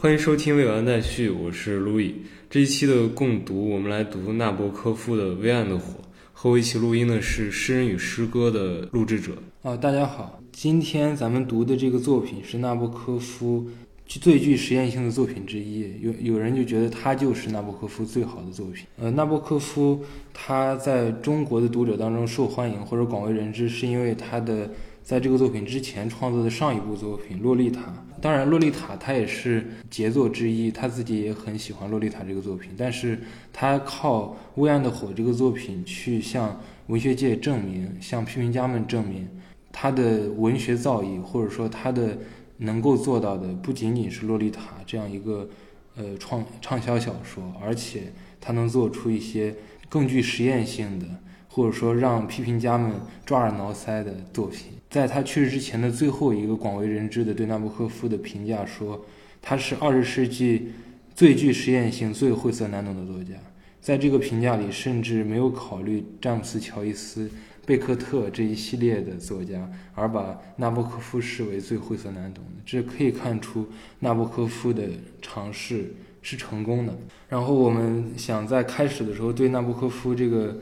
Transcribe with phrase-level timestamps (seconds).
[0.00, 2.14] 欢迎收听未完待续，我是路易。
[2.48, 5.94] 这一期的共读，我们来读纳博科夫的《微暗的火》。
[6.32, 9.32] 和我一起录音的是《诗人与诗歌》的录制者。
[9.62, 13.66] 哦，大家好，今天咱们读的这个作品是纳博科夫
[14.06, 15.92] 最具实验性的作品之一。
[16.00, 18.86] 有有人就觉得他就是纳博科夫最好的作品。
[19.00, 20.00] 呃，纳博科夫
[20.32, 24.70] 他在中国的读者当中受欢迎或者广为人知，是因为他的。
[25.08, 27.80] 在这个作品之前创作的上一部作品《洛丽塔》，
[28.20, 33.18] 当然，《洛丽塔》它也是杰作之一，他自己也很喜欢《洛丽塔》这个作品，但是
[33.50, 39.26] 他靠《微暗的火》这个作品去向文学界证明，向批评家们证明
[39.72, 42.18] 他的文学造诣，或者说他的
[42.58, 45.48] 能够做到的不仅仅是《洛丽塔》这样一个
[45.96, 49.54] 呃创畅销小说，而且他能做出一些
[49.88, 51.06] 更具实验性的，
[51.48, 52.92] 或者说让批评家们
[53.24, 54.72] 抓耳挠腮的作品。
[54.90, 59.04] 在他去世之前的最后一个广为人知的对纳博科夫的评价说，
[59.42, 60.72] 他是二十世纪
[61.14, 63.34] 最具实验性、最晦涩难懂的作家。
[63.80, 67.30] 在这个评价里，甚至没有考虑詹姆斯·乔伊斯、
[67.64, 72.62] 贝克特这一系列的作家，而把纳博科夫视为最晦涩难懂的。
[72.66, 73.66] 这可以看出
[74.00, 74.88] 纳博科夫的
[75.22, 76.96] 尝试是成功的。
[77.28, 80.58] 然后我们想在开始的时候对纳博科夫这个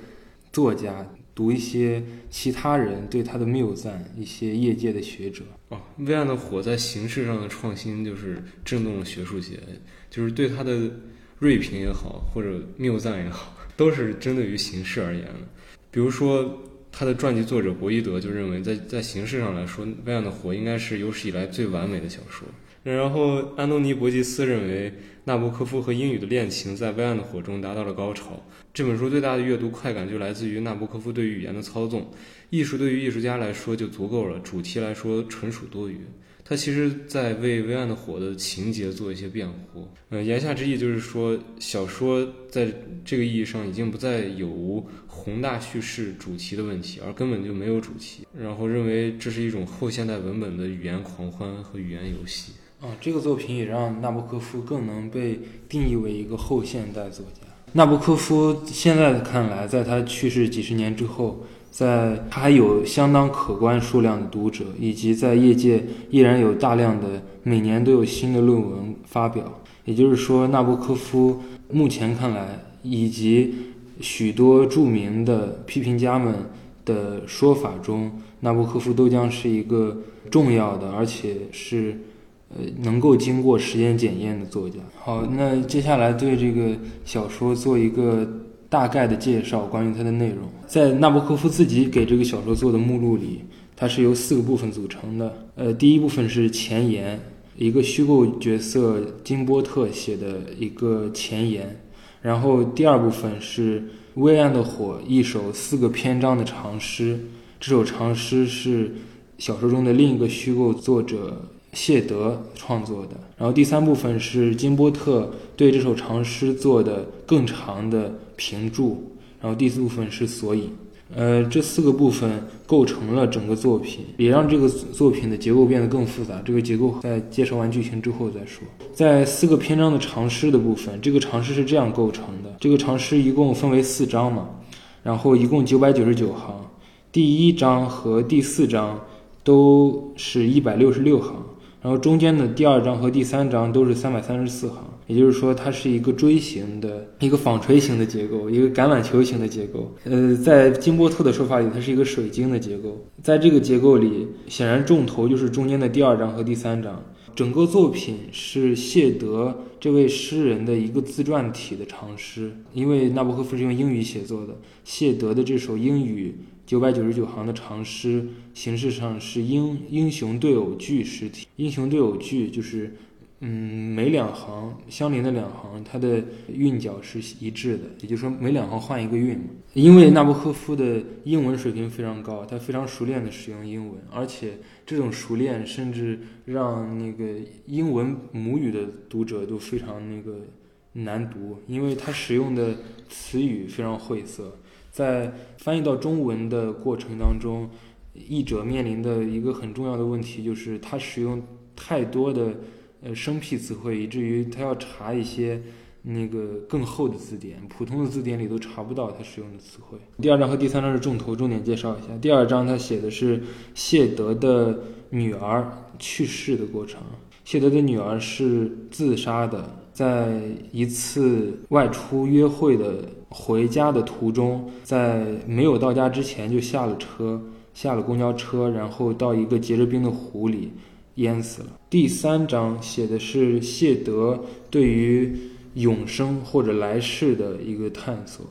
[0.56, 1.06] 作家。
[1.34, 9.58] 读一些其他人对他的谬赞，一些业界的学者哦，《微暗的火》在形式上的创新就是震动了学术界，
[10.08, 10.90] 就是对他的
[11.38, 15.40] 锐评也好，或者谬赞也好， 都是针对于形式而言的。
[15.90, 16.58] 比如说，
[16.90, 22.48] 他的传记作者博伊德就认为，在在形式上来说，《微暗的火》应该是有史以来最完美的小说。
[22.83, 24.90] 然后，安东尼·伯吉斯认为，
[25.29, 28.41] 纳博科夫和英语的恋情在《微暗的火》中达到了高潮。
[28.73, 32.09] 这本书最大的阅读快感就来自于纳博科夫对语言的操纵。
[32.48, 35.98] 艺术对于艺术家来说就足够了，主题来说纯属多余。
[36.45, 39.89] 他其实在为《微暗的火》的情节做一些辩护。
[40.11, 42.73] 呃，言下之意就是说，小说在
[43.05, 48.25] 这个意义上已经不再有宏大叙事主题的问题，而根本就没有主题。
[48.33, 52.53] 然后认为这是一种后现代文本的语言狂欢和语言游戏。
[52.81, 57.41] 啊，这个作品也让纳博科夫更能被定义为一个后现代作家。
[57.73, 69.61] 纳博科夫现在看来，在他去世几十年之后，在他还有相当可观数量的读者，以及在业界依然有大量的每年都有新的论文发表。
[69.87, 73.55] 也就是说，纳博科夫目前看来，以及
[74.03, 76.35] 许多著名的批评家们
[76.85, 79.97] 的说法中，纳博科夫都将是一个
[80.31, 81.98] 重要的，而且是。
[82.48, 84.79] 呃，能够经过时间检验的作家。
[84.95, 88.24] 好，那接下来对这个小说做一个
[88.68, 90.48] 大概的介绍，关于它的内容。
[90.67, 93.40] 在纳博科夫自己给这个小说做的目录里，
[93.74, 95.48] 它是由四个部分组成的。
[95.57, 97.20] 呃，第一部分是前言，
[97.57, 101.80] 一个虚构角色金波特写的一个前言。
[102.23, 103.80] 然后第二部分是
[104.14, 107.18] 《微暗的火》一首四个篇章的长诗，
[107.58, 108.95] 这首长诗是
[109.36, 111.51] 小说中的另一个虚构作者。
[111.77, 120.70] 谢德创作的，然后第三部分是金波特对这首长诗做的更长的评注，然后第四部分是索引，
[121.14, 126.41] 呃，这四个部分构成了整个作品，也让这个作品的结构变得更复杂。
[126.47, 128.67] 这个结构在介绍完剧情之后再说。
[128.94, 134.49] 在四个篇章的长诗的部分，这个长诗是这样构成的：这个长诗一共分为四章嘛，
[135.03, 136.55] 然后一共九百九十九行，
[137.12, 138.99] 第一章和第四章
[139.44, 141.37] 都是一百六十六行。
[141.87, 149.94] 然后中间的第二章和第三章都是三百三十四行，也就是说，它是一个锥形的一个纺锤形的结构，一个橄榄球形的结构。
[150.02, 153.06] 呃，在金波特的说法里，它是一个水晶的结构。
[153.22, 157.00] 在这个结构里，显然重头就是中间的第二章和第三章。
[157.37, 166.34] 整个作品是谢德这位诗人的一个自传体的长诗，因为纳博科夫是用英语写作的，谢德的这首英语。
[166.66, 171.46] 九百九十九行的长诗，形式上是英英雄对偶句诗体。
[171.54, 172.92] 英雄对偶句就是，
[173.38, 176.20] 嗯，每两行相邻的两行，它的
[176.52, 179.44] 韵脚是一致的，也就是说每两行换一个韵嘛。
[179.74, 190.40] 因为纳博科夫的英文水平非常高，他非常熟练的使用英文，而且这种熟练甚至让那个英文母语的读者都非常那个
[190.94, 192.74] 难读，因为他使用的
[193.08, 194.58] 词语非常晦涩。
[194.96, 197.69] 在翻译到中文的过程当中，
[198.14, 201.43] 译者面临的一个很重要的问题就是，他使用
[201.76, 202.54] 太多的
[203.02, 205.60] 呃生僻词汇，以至于他要查一些
[206.00, 209.98] 那个更厚的字典，普通的字典里都查不到他使用的词汇。
[210.22, 212.16] 第二章和第三章是重头，重点介绍一下。
[212.16, 213.43] 第二章他写的是
[213.75, 217.02] 谢德的女儿去世的过程。
[217.44, 227.40] 谢德的女儿是自杀的，在一次外出约会的回家的途中，在没有到家之前就下了车，
[227.72, 230.72] 下了公交车，然后到一个结着冰的湖里
[231.14, 231.69] 淹死了。
[231.88, 235.34] 第三章写的是谢德对于
[235.72, 238.44] 永生或者来世的一个探索。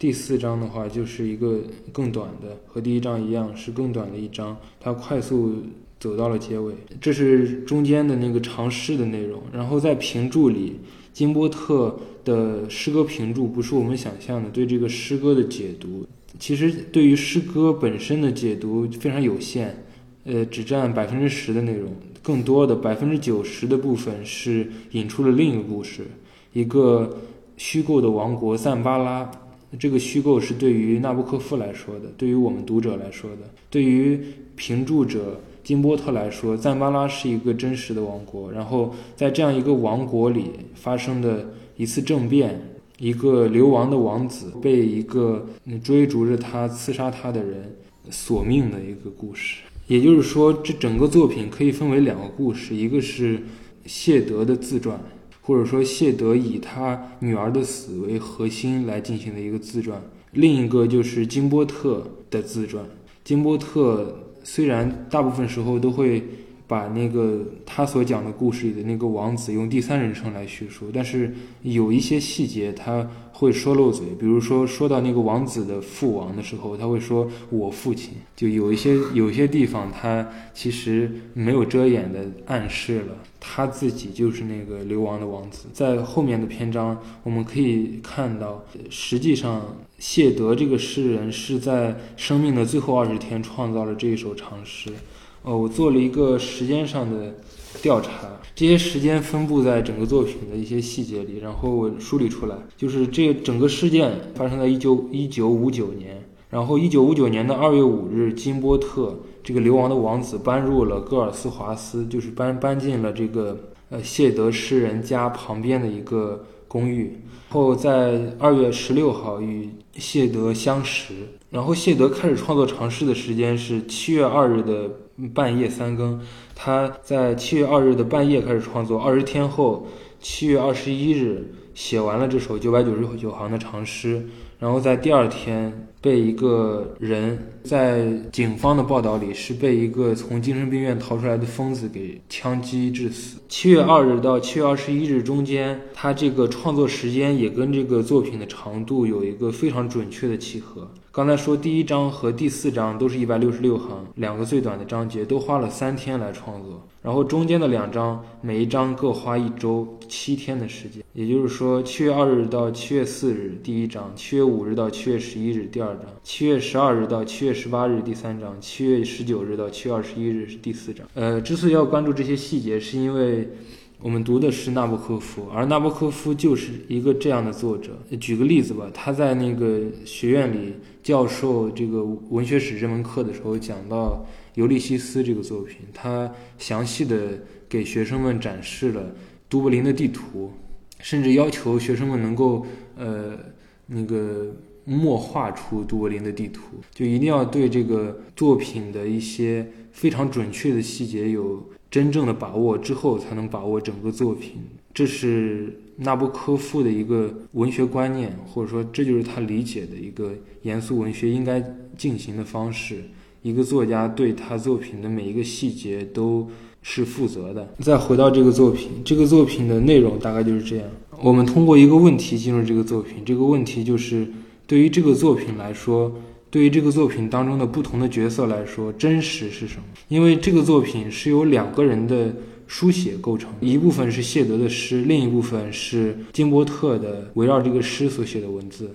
[0.00, 1.60] 第四章的话就是一个
[1.92, 5.62] 更短的，和第一章一样是更短的一章，它快速
[6.00, 6.72] 走到了结尾。
[7.00, 9.42] 这是中间的那个长诗的内容。
[9.52, 10.76] 然后在评注里，
[11.12, 16.06] 金波特的诗歌评注不是我们想象的对这个诗歌的解读，
[16.38, 19.74] 其实对于诗歌本身的解读非常有限，
[20.24, 21.90] 呃，只占百分之十的内容，
[22.22, 26.02] 更多的百分之九十的部分是引出了另一个故事，
[26.52, 27.18] 一个
[27.56, 29.30] 虚构的王国赞巴拉。
[29.78, 34.18] 这个虚构是对于纳布科夫来说的，对于我们读者来说的，对于
[34.56, 38.50] 评注者金波特来说，赞巴拉是一个真实的王国。
[38.50, 42.58] 然后在这样一个王国里发生的一次政变，
[42.96, 45.44] 一个流亡的王子被一个
[45.84, 47.76] 追逐着他、刺杀他的人
[48.08, 49.60] 索命的一个故事。
[49.88, 53.38] 也就是说，这整个作品可以分为两个故事，一个是
[53.84, 54.98] 谢德的自传。
[55.42, 60.00] 或者说，谢德以他女儿的死为核心来进行的一个自传。
[60.32, 62.82] 另一个就是金波特的自传。
[63.22, 66.22] 金波特虽然大部分时候都会
[66.66, 73.06] 把那个他所讲的故事里的那个王子用第三人称来叙述，但是有一些细节他。
[73.38, 85.68] 会说漏嘴，比如说说到那个王子的父王的时候，他会说我父亲，就有一些有些地方他其实没有遮掩的暗示了他自己就是那个流亡的王子。
[85.72, 88.60] 在后面的篇章，我们可以看到，
[88.90, 89.62] 实际上
[89.98, 94.90] 谢德这个诗人是在生命的最后二十天创造了这一首长诗。
[95.42, 97.34] 哦，我做了一个时间上的。
[97.82, 113.56] 调查这些时间分布在整个作品的一些细节里，然后我梳理出来，就是这整个事件发生在一九一九五九年，然后一九五九年的二月五日，金波特这个流亡的王子搬入了戈尔斯华斯，就是搬搬进了这个
[113.90, 119.68] 呃谢德诗人家旁边的一个公寓，后在二月十六号与
[119.98, 121.12] 谢德相识，
[121.50, 124.90] 然后谢德开始创作长诗的时间是七月二日的。
[125.34, 126.20] 半夜三更，
[126.54, 129.84] 他在七月二日的半夜开始创作，二十天后，
[130.20, 134.28] 七月二十一日写完了这首九百九十九行的长诗，
[134.58, 143.38] 然后在第二天被一个人在警方的报道里是被一个从精神病院逃出来的疯子给枪击致死。
[143.48, 150.88] 七月二日到七月二十一日中间，他这个创作时间也跟这个作品的长度有一个非常准确的契合。
[151.18, 171.04] 刚才说第一章和第四章都是一百六十六行，两个最短的章节都花了三天来创作，然后中间的两章每一章各花一周七天的时间，也就是说七月二日到七月四日第一章，七月五日到七月十一日第二章，七月十二日到七月十八日第三章，七月十九日到七月二十一日是第四章。
[171.14, 173.48] 呃，之所以要关注这些细节，是因为。
[174.00, 177.98] 我们读的是纳博科夫，而纳博科夫就是一个这样的作者。
[178.20, 180.74] 举个例子吧，他在那个学院里
[181.08, 184.22] 教授这个文学史这门课的时候，讲到
[184.60, 189.14] 《尤利西斯》这个作品，他详细的给学生们展示了
[189.48, 190.52] 都柏林的地图，
[191.00, 193.38] 甚至要求学生们能够呃
[193.86, 196.60] 那个默画出都柏林的地图，
[196.92, 201.66] 就一定要对这个作品的一些非常准确的细节有。
[201.90, 204.60] 真正的把握之后，才能把握整个作品。
[204.98, 211.62] 这是纳博科夫的一个文学观念，或者说，这就是他理解的一个严肃文学应该
[211.96, 213.04] 进行的方式。
[213.42, 216.50] 一个作家对他作品的每一个细节都
[216.82, 217.72] 是负责的。
[217.78, 220.84] 再回到这个作品，这个作品的内容大概就是这样。
[221.22, 224.26] 我们通过一个问题进入这个作品，这个问题就是
[224.66, 226.12] 对于这个作品来说。
[226.50, 229.82] 对于这个作品当中的不同的角色来说，真实是什么？
[230.08, 232.34] 因为这个作品是由两个人的
[232.68, 238.88] 书写构成，一部分是谢德的诗，另一部分是金波特的围绕这个诗所写的文字。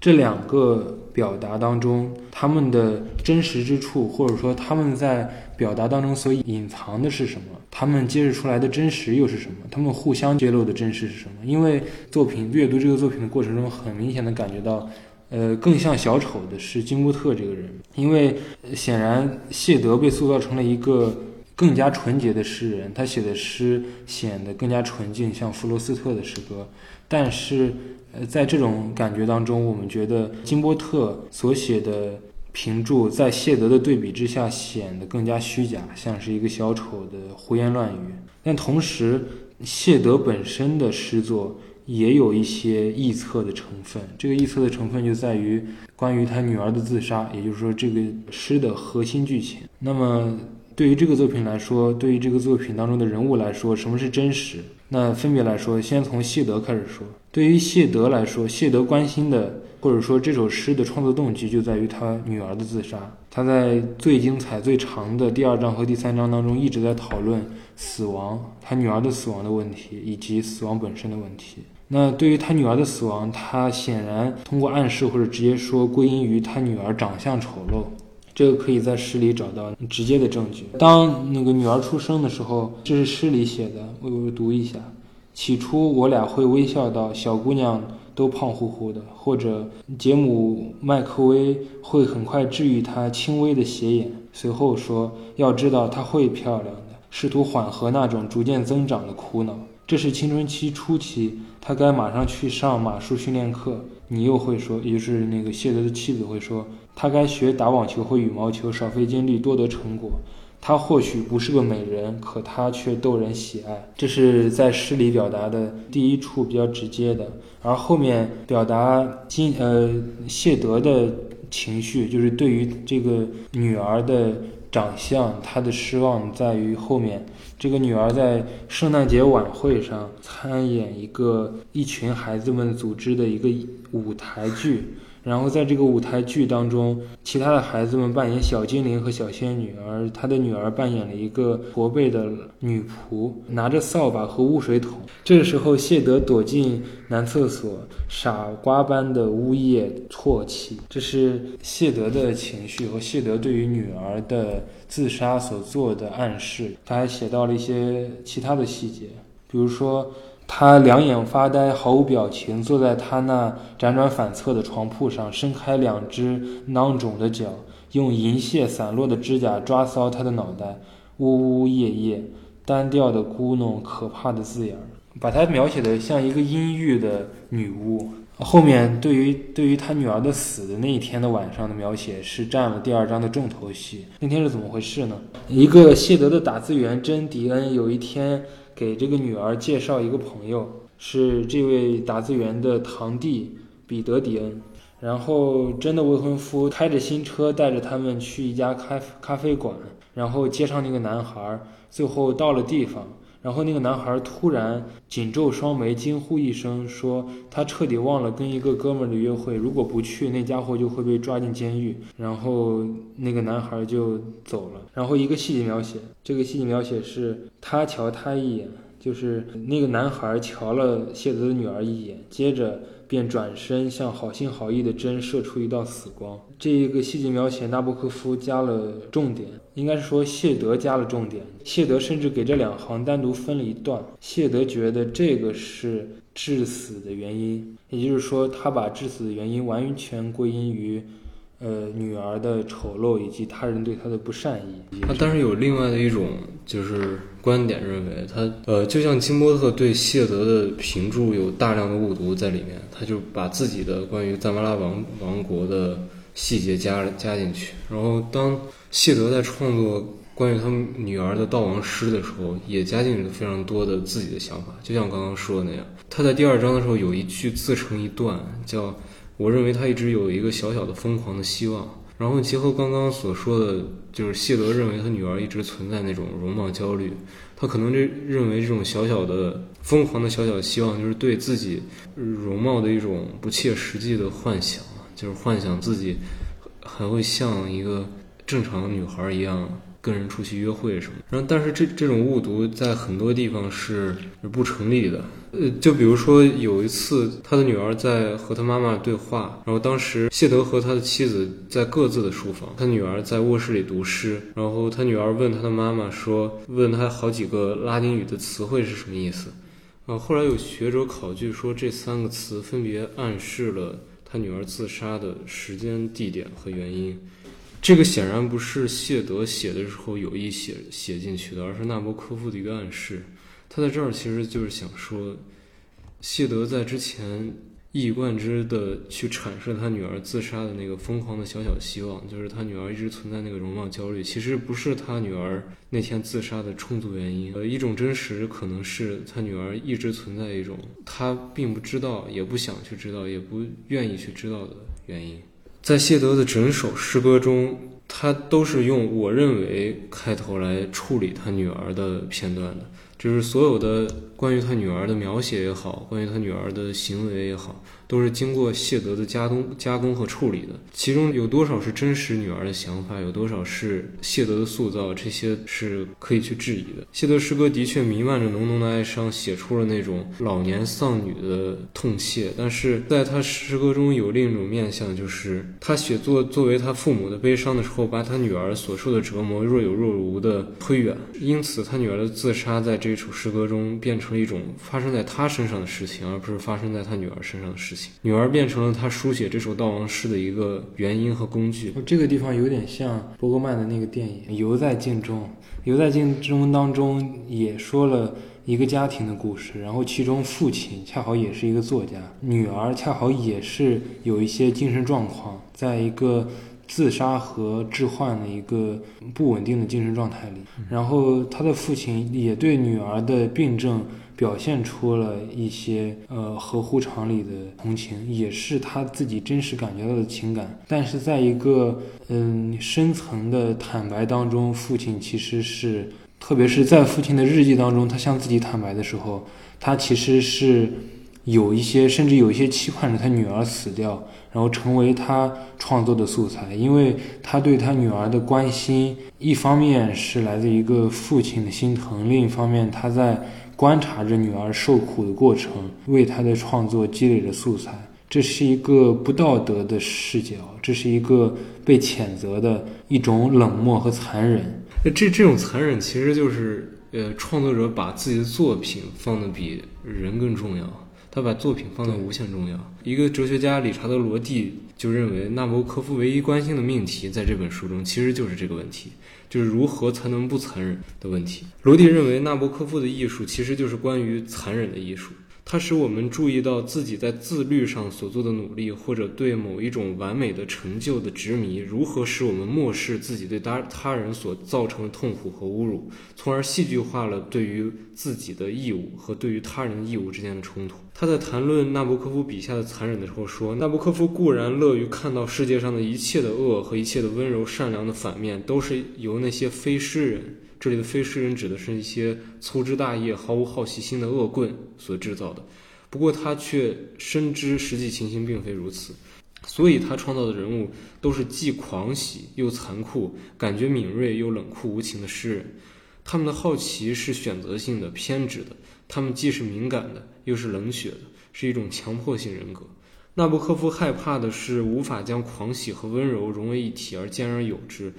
[0.00, 7.42] 这两个表达当中，他们的真实之处，或者说他们在表达当中所隐藏的是什么？
[7.70, 9.56] 他们揭示出来的真实又是什么？
[9.70, 11.44] 他们互相揭露的真实是什么？
[11.44, 14.88] 因为作品阅读这个作品的过程中，很明显的感觉到。
[15.32, 18.36] 呃，更像小丑的是金波特这个人，因为
[18.74, 21.16] 显然谢德被塑造成了一个
[21.60, 26.66] 更加纯洁的诗人，他写的诗显得更加纯净，像弗罗斯特的诗歌。
[27.06, 27.70] 但是，
[28.14, 32.18] 呃，在这种感觉当中，我们觉得金波特所写的
[32.52, 38.14] 评注在谢德的对比之下显得更加虚假，像是一个小丑的胡言乱语。
[38.42, 39.22] 但同时，
[39.62, 44.02] 谢德本身的诗作也有一些臆测的成分。
[44.16, 45.62] 这个臆测的成分就在于
[45.94, 48.00] 关于他女儿的自杀，也就是说，这个
[48.30, 49.58] 诗的核心剧情。
[49.80, 50.38] 那么，
[50.74, 54.58] 对于这个作品来说，对于这个作品当中的人物来说，什么是真实？
[54.88, 57.06] 那分别来说，先从谢德开始说。
[57.30, 59.62] 对于谢德来说，谢德关心的。
[59.82, 62.98] 或者说，这首诗的创作动机就在于他女儿的自杀。
[63.30, 67.42] 他在最精彩、最长的第二章和第三章当中，一直在讨论
[67.76, 71.62] 死亡、他女儿的死亡的问题，以及死亡本身的问题。
[71.88, 77.84] 那对于他女儿的死亡，他显然通过暗示或者直接说归因于他女儿长相丑陋，
[78.40, 80.64] 这个可以在诗里找到直接的证据。
[80.78, 84.78] 当那个女儿出生的时候，这是诗里写的，我读一下：
[85.34, 87.82] 起初我俩会微笑道，小姑娘。
[88.12, 89.66] 都胖乎乎的，或者
[89.98, 94.10] 杰姆麦克威会很快治愈她轻微的斜眼。
[94.32, 99.58] 随后说：“要知道，她会漂亮的。”试图缓和那种逐渐增长的苦恼。
[99.86, 103.82] 这是青春期初期，他该马上去上马术训练课。
[104.08, 110.10] 你又会说，也就是那个谢德的妻子会说，他该学打网球和羽毛球，少费精力，多得成果。
[110.62, 113.88] 他或许不是个美人，可他却逗人喜爱。
[113.96, 117.32] 这是在诗里表达的第一处比较直接的，
[117.62, 119.90] 而后面表达金呃
[120.28, 121.08] 谢德的
[121.50, 124.34] 情绪，就是对于这个女儿的
[124.70, 127.24] 长相，他的失望在于后面。
[127.58, 133.48] 这个女儿在圣诞节晚会上参演一个一群孩子们组织的一个
[133.92, 134.94] 舞台剧。
[135.22, 142.26] 然后在这个舞台剧当中，其他的孩子们扮演小精灵和小仙女，而他的女儿扮演了一个驼背的
[142.58, 144.94] 女仆，拿着扫把和污水桶。
[145.22, 150.78] 这个时候，谢德躲进男厕所，傻瓜般的呜咽啜泣。
[150.88, 156.72] 这是谢德的情绪和谢德对于女儿的自杀所做的暗示。
[156.86, 159.06] 他还写到了一些其他的细节，
[159.50, 160.10] 比如说。
[160.52, 167.46] 他两眼发呆，毫无表情，坐在他那辗转反侧的床铺上，伸开两只囊肿的脚，
[167.92, 170.80] 用银屑散落的指甲抓搔他的脑袋，
[171.18, 172.24] 呜呜咽咽，
[172.66, 174.76] 单调的咕哝可怕的字眼，
[175.20, 178.10] 把他描写的像一个阴郁的女巫。
[178.40, 184.06] 后面对于对于他女儿的死的那一天的晚上的描写是占了第二章的重头戏。
[184.18, 185.16] 那天是怎么回事呢？
[185.46, 188.42] 一个谢德的打字员珍迪恩有一天。
[188.80, 193.54] 给这个女儿介绍一个朋友，是这位打字员的堂弟
[193.86, 194.62] 彼得·迪恩。
[195.00, 199.76] 然后真的未婚夫开着新车带着他们去一家咖咖啡馆，
[200.14, 201.60] 然后接上那个男孩。
[201.90, 203.06] 最后到了地方，
[203.42, 211.96] 然后那个男孩突然紧皱双眉，惊呼一声，说他彻底忘了跟一个哥们儿的约会，如果不去，那家伙就会被抓进监狱。
[212.16, 214.82] 然后那个男孩就走了。
[214.92, 218.68] 然后一个细节描写，这个细节描写是他瞧他一眼，
[218.98, 226.38] 就是那个男孩瞧了谢泽的女儿一眼，接着便转身向好心好意的针射出一道死光。
[226.60, 231.42] 这一个细节描写，纳博科夫加了重点，应该是说谢德加了重点。
[231.64, 234.00] 谢德甚至给这两行单独分了一段。
[234.20, 241.02] 谢德觉得这个是致死的原因，也就是说，他把致死的原因完全归因于。
[241.60, 245.00] 呃，女儿的丑陋以及他人对她的不善意。
[245.02, 246.28] 他但是有另外的一种
[246.64, 255.98] 就是观点，认为他呃，就像金波特对谢德的评注有大量的误读在里面，他就把自己的关于赞巴拉王王国的
[256.34, 257.74] 细节加加进去。
[257.90, 258.58] 然后当
[258.90, 260.02] 谢德在创作
[260.34, 264.74] 关于他们女儿的悼亡诗的时候，也加进了非常多的自己的想法。
[264.82, 268.94] 就像刚刚说的那样，他在第二章的时候有一句自成一段，叫。
[269.40, 273.82] 我认为他一直有一个小小的疯狂的希望，然后结合刚刚所说的，
[274.12, 277.10] 就是谢德认为他女儿一直存在那种容貌焦虑，
[277.56, 281.82] 他可能这认为这种小小的疯狂的小小的希望，就是对自己
[282.14, 284.84] 容貌的一种不切实际的幻想，
[285.16, 286.18] 就是幻想自己
[286.84, 288.06] 还会像一个
[288.46, 289.80] 正常女孩一样。
[290.02, 294.16] 跟人出去约会什么，然后但是这这种误读在很多地方是
[294.50, 295.22] 不成立的。
[295.52, 309.50] 呃，就比如说有一次，他的女儿在和他妈妈对话，然后当时谢德和他的妻子在各自的书房，他女儿在卧室里读诗，然后他女儿问他的妈妈说，问他好几个拉丁语的词汇是什么意思。
[310.06, 317.18] 啊，后来有学者考据说，这三个词分别暗示了他女儿自杀的时间、地点和原因。
[317.82, 323.24] 这个显然不是谢德写的时候有意写写进去的，而是纳博科夫的一个暗示。
[323.72, 325.36] 他在这儿其实就是想说，
[326.20, 327.54] 谢德在之前
[327.92, 337.54] 一以贯之的去阐释他女儿自杀的那个疯狂的小小希望，就是他女儿一直存在那个容貌焦虑，其实不是他女儿那天自杀的充足原因。
[337.54, 344.74] 呃，一种真实可能是他女儿一直存在一种他并不知道，也不想去知道，也不愿意去知道的
[345.06, 345.40] 原因。
[345.80, 352.90] 在谢德的整首诗歌中，他都是用“我认为”开头来处理他女儿的片段的。
[353.20, 360.68] 就是所有的关于他女儿的描写也好，关于他女儿的行为也好，都是经过谢德的加工、加工和处理的。
[360.94, 367.06] 其中有多少是真实女儿的想法，有多少是谢德的塑造，这些是可以去质疑的。
[367.12, 372.50] 谢德诗歌的确弥漫着浓浓的哀伤，写出了那种老年丧女的痛切。
[372.56, 381.14] 但是在他诗歌中有另一种面相，就是他写作作为他父母的悲伤的时候，把他女儿所受的折磨若有若无的推远。
[381.38, 382.96] 因此，他女儿的自杀在。
[383.00, 388.12] 这首诗歌中变成一种发生在他身上的事情，而不是发生在他女儿身上的事情。
[388.22, 391.92] 女儿变成了他书写这首悼亡诗的一个原因和工具。
[392.04, 395.38] 这个地方有点像伯格曼的那个电影《游在镜中》。
[395.84, 398.34] 《游在镜中》当中也说了
[398.64, 406.48] 一个家庭的故事，然后其中父亲恰好也是一个作家，女儿恰好也是有一些精神状况，在一个。
[406.90, 409.00] 自杀和致幻的一个
[409.32, 410.56] 不稳定的精神状态里，
[410.90, 414.04] 然后他的父亲也对女儿的病症
[414.34, 420.76] 表现出了一些呃合乎常理的同情，也是他自己真实感觉到的情感。
[420.88, 429.46] 但是在一个嗯深层的坦白当中，父亲其实是，特别是在父亲的日记当中，他向自己坦白的时候，
[429.78, 430.92] 他其实是。
[431.44, 443.40] 有一些，甚至有一些期盼着他女儿死掉，然后成为他创作的素材，因为他对他女儿的关心，一方面是来自一个父亲的心疼，另一方面他在
[443.76, 445.70] 观察着女儿受苦的过程，
[446.06, 447.92] 为他的创作积累着素材。
[448.28, 451.52] 这是一个不道德的视角，这是一个
[451.84, 454.82] 被谴责的一种冷漠和残忍。
[455.14, 460.84] 这这种残忍其实就是，呃，创作者把自己的作品放的比人更重要。
[461.30, 462.92] 他把作品放到无限重要。
[463.04, 469.12] 一个哲学家理查德·罗蒂就认为，纳博科夫唯一关心的命题在这本书中其实就是这个问题，
[469.48, 471.64] 就是如何才能不残忍的问题。
[471.82, 475.32] 罗蒂认为，纳博科夫的艺术其实就是关于残忍的艺术。
[475.72, 490.96] 它使我们注意到自己在自律上所做的努力，或者对某一种完美的成就的执迷，如何使我们漠视自己对他他人所造成的痛苦和侮辱，从而戏剧化了对于自己的义务和对于他人义务之间的冲突。
[491.14, 505.62] 他在谈论纳博科夫笔下的残忍的时候说：“纳博科夫固然乐于看到世界上的一切的恶和一切的温柔善良的反面，都是由那些非诗人。”这里的非诗人指的是一些粗枝大叶、毫无好奇心的恶棍所制造的。
[506.08, 509.12] 不过他却深知实际情形并非如此，
[509.66, 510.90] 所以他创造的人物
[511.20, 515.74] 都是既狂喜又残酷、感觉敏锐又冷酷无情的诗人。
[516.24, 518.74] 他们的好奇是选择性的、偏执的，
[519.06, 521.18] 他们既是敏感的，又是冷血的，
[521.52, 522.82] 是一种强迫性人格。
[523.40, 528.12] 纳博科夫害怕的是无法将狂喜和温柔融为一体而兼而有之。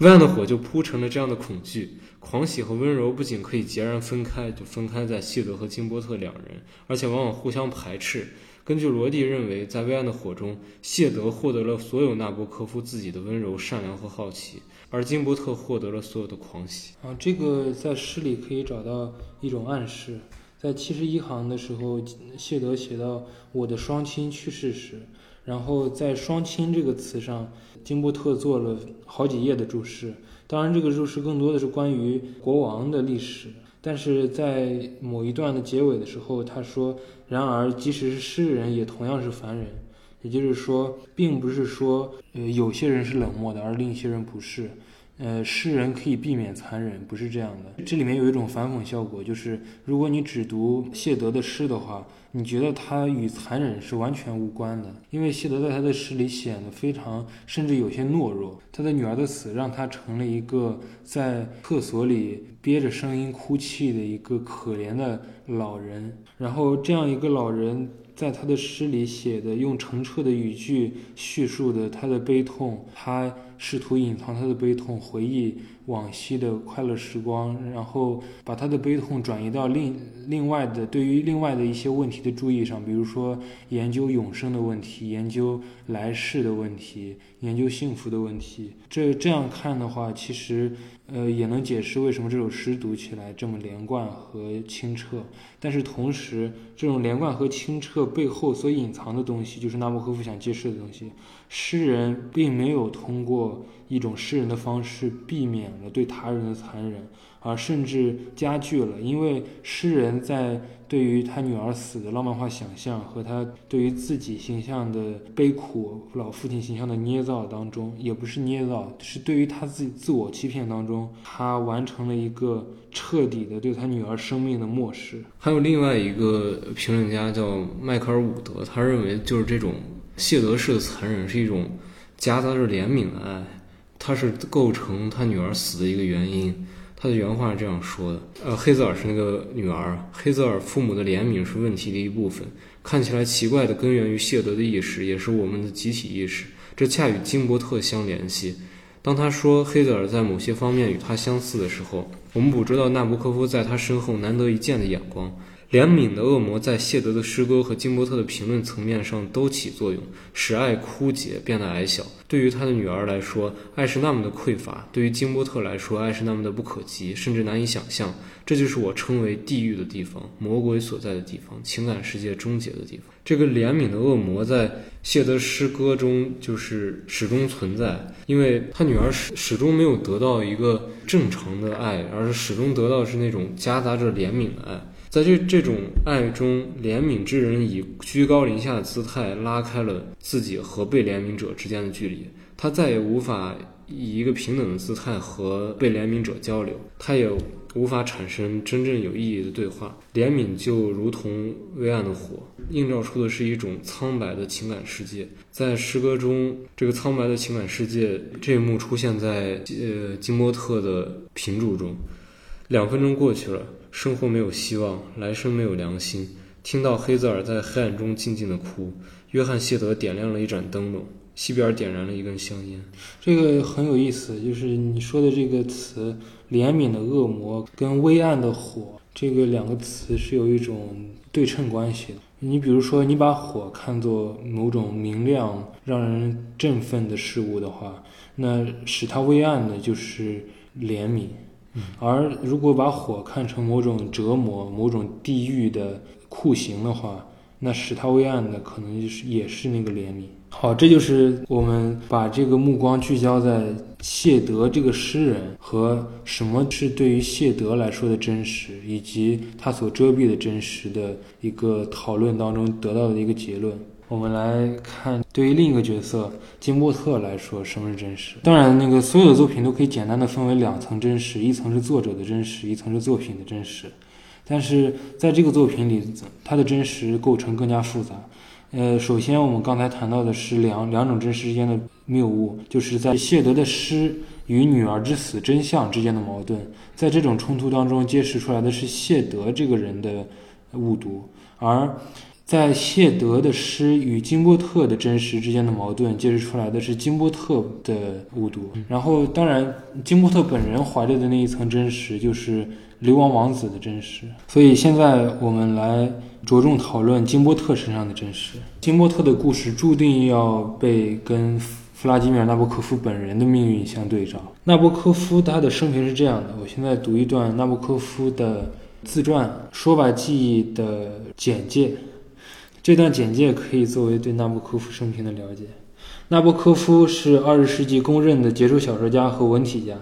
[0.00, 1.96] 微暗的火就铺成了这样的恐惧。
[2.20, 8.28] 狂喜和温柔不仅可以截然分开，就分开在谢德和金波特两人，而且往往互相排斥。
[8.66, 14.60] 根据罗蒂认为，在微暗的火中，谢德获得了所有纳博科夫自己的温柔、善良和好奇，
[14.90, 16.92] 而金波特获得了所有的狂喜。
[17.02, 19.10] 啊，这个在诗里可以找到
[19.40, 20.20] 一种暗示。
[20.58, 22.00] 在七十一行的时候，
[22.36, 25.02] 谢德写到我的双亲去世时，
[25.44, 27.52] 然后在“双亲”这个词上，
[27.84, 30.14] 金波特做了好几页的注释。
[30.46, 33.48] 当然，这个注释更多的是关于国王的历史，
[33.82, 36.96] 但是在某一段的结尾的时候，他说
[37.28, 39.66] ：“然而，即使是诗人，也同样是凡人。”
[40.22, 44.70] 也就是说，并不是说，呃，有些人是冷漠的，而另一些人不是。
[45.18, 47.82] 呃，诗人可以避免残忍，不是这样的。
[47.84, 54.94] 这里面有一种反讽效果，就是如果你只读谢德的诗的话，你觉得他与残忍是完全无关的。
[55.08, 58.60] 因为谢德在他的诗里显得非常，甚至有些懦弱。
[58.70, 66.14] 他的女儿的死让他成了一个在厕所里憋着声音哭泣的一个可怜的老人。
[66.36, 73.34] 然后这样一个老人，在他的诗里写的用澄澈的语句叙述的他的悲痛，他。
[73.58, 75.54] 试图隐藏他的悲痛，回忆
[75.86, 79.96] 往昔的快乐时光，然后把他的悲痛转移到另
[80.28, 83.38] 另外的对于另外的一些问题的注意上，比如说
[83.68, 88.72] 研究永生的问题，研究来世的问题，研究幸福的问题。
[88.90, 90.72] 这这样看的话，其实
[91.06, 95.24] 呃也能解释为什么这首诗读起来这么连贯和清澈。
[95.58, 101.10] 但是同时，这种连贯和清澈背后所隐藏的东西，就是纳博科夫想揭示的东西。
[101.48, 107.08] 诗人并没有通过一种诗人的方式避免了对他人的残忍，
[107.40, 109.00] 而甚至加剧了。
[109.00, 125.24] 因为诗人在对于他女儿死的浪漫化想象和他对于自己形象的悲苦、老父亲形象的捏造当中，也不是捏造，是对于他自己自我欺骗当中，他完成了一个彻底的对他女儿生命的漠视。
[125.38, 129.74] 还有另外一个评论家叫迈克尔·伍德，他认为就是这种。
[130.16, 131.78] 谢德式的残忍是一种
[132.16, 133.44] 夹杂着怜悯的爱，
[133.98, 136.66] 它是构成他女儿死的一个原因。
[136.96, 142.48] 他的原话是这样说的：呃，黑泽尔是那个女儿，黑泽尔父母的怜悯是问题的一部分。
[142.82, 146.46] 看起来奇怪的根源于谢德的意识，也是我们的集体意识。
[146.74, 148.56] 这恰与金伯特相联系。
[149.06, 155.32] 当他说黑泽尔在某些方面与他相似的时候，我们捕捉到纳博科夫在他身后难得一见的眼光。
[155.70, 160.02] 怜悯的恶魔在谢德的诗歌和金伯特的评论层面上都起作用，
[160.34, 162.04] 使爱枯竭，变得矮小。
[162.26, 168.12] 对于他的女儿来说，爱是那么的匮乏；对于金伯特来说，爱是那么的不可及，甚至难以想象。
[168.44, 173.06] 这就是我称为地狱的地方，魔鬼所在的地方，情感世界终结的地方。
[173.24, 174.70] 这个怜悯的恶魔在
[175.06, 184.92] 谢德诗歌中就是始终存在，因为他女儿始始终没有得到一个正常的爱，而是始终得到是那种夹杂着怜悯的爱。
[185.08, 192.26] 在这这种爱中，怜悯之人以居高临下的姿态拉开了自己和被怜悯者之间的距离。
[192.56, 193.54] 他再也无法
[193.86, 197.30] 以一个平等的姿态和被怜悯者交流，他也
[197.76, 199.96] 无法产生真正有意义的对话。
[200.14, 205.28] 怜悯就如同微暗的火，映照出的是一种苍白的情感世界。
[205.52, 211.94] 在诗歌中，这个苍白的情感世界这一幕出现在呃金波特的评注中。
[212.68, 213.64] 两分钟过去了。
[213.92, 216.28] 生活没有希望，来生没有良心。
[216.62, 218.92] 听到黑泽尔在黑暗中静静的哭，
[219.30, 222.78] 约翰谢德点亮了一盏灯笼，西比尔点燃了一根香烟。
[223.22, 226.14] 这个很有意思，就是你说的这个词
[226.50, 228.82] “怜悯的恶魔”跟“微暗的火”
[229.14, 230.94] 这个两个词是有一种
[231.32, 232.18] 对称关系的。
[232.40, 238.02] 你比如说，你把火看作某种明亮、让人振奋的事物的话，
[238.34, 240.46] 那使它微暗的就是
[240.78, 241.28] 怜悯。
[241.98, 247.26] 而如果把火看成某种折磨、某种地狱的酷刑的话，
[247.58, 250.24] 那使它微暗的可能就是也是那个怜悯。
[250.50, 253.62] 好，这就是我们把这个目光聚焦在
[254.08, 263.76] 谢德这个诗人和什么是对于谢德来说的真实，以及他所遮蔽的真实的一个讨论当中得到的一个结论。
[264.06, 268.36] 我们来看，对于另一个角色金波特来说，什么是真实？
[268.44, 273.86] 当然，那个所有的作品都可以简单的分为两层真实，一层是作者的真实，一层是作品的真实。
[274.46, 276.00] 但是在这个作品里，
[276.44, 278.14] 它的真实构成更加复杂。
[278.70, 284.14] 呃，首先我们刚才谈到的是两两种真实之间的谬误，就是在谢德的诗
[284.46, 286.58] 与女儿之死真相之间的矛盾，
[286.94, 290.26] 在这种冲突当中揭示出来的是谢德这个人的
[290.72, 291.24] 误读，
[291.58, 291.96] 而。
[292.46, 298.70] 在谢德的诗与金波特的真实之间的矛盾，揭示出来的是金波特的误读。
[298.88, 302.64] 然后，当然，金波特本人怀着的那一层真实，就是
[303.00, 304.26] 流亡王子的真实。
[304.46, 306.08] 所以，现在我们来
[306.44, 308.58] 着重讨论金波特身上的真实。
[308.80, 311.60] 金波特的故事注定要被跟
[311.98, 314.52] 弗拉基米尔·纳博科夫本人的命运相对照。
[314.64, 318.70] 纳博科夫他的生平是这样的，我现在读一段纳博科夫的
[319.02, 321.94] 自传《说吧记忆》的简介。
[322.82, 325.64] 这段简介可以作为对纳博科夫生平的了解。
[326.28, 329.94] 纳博科夫是二十世纪公认的杰出小说家和文体家。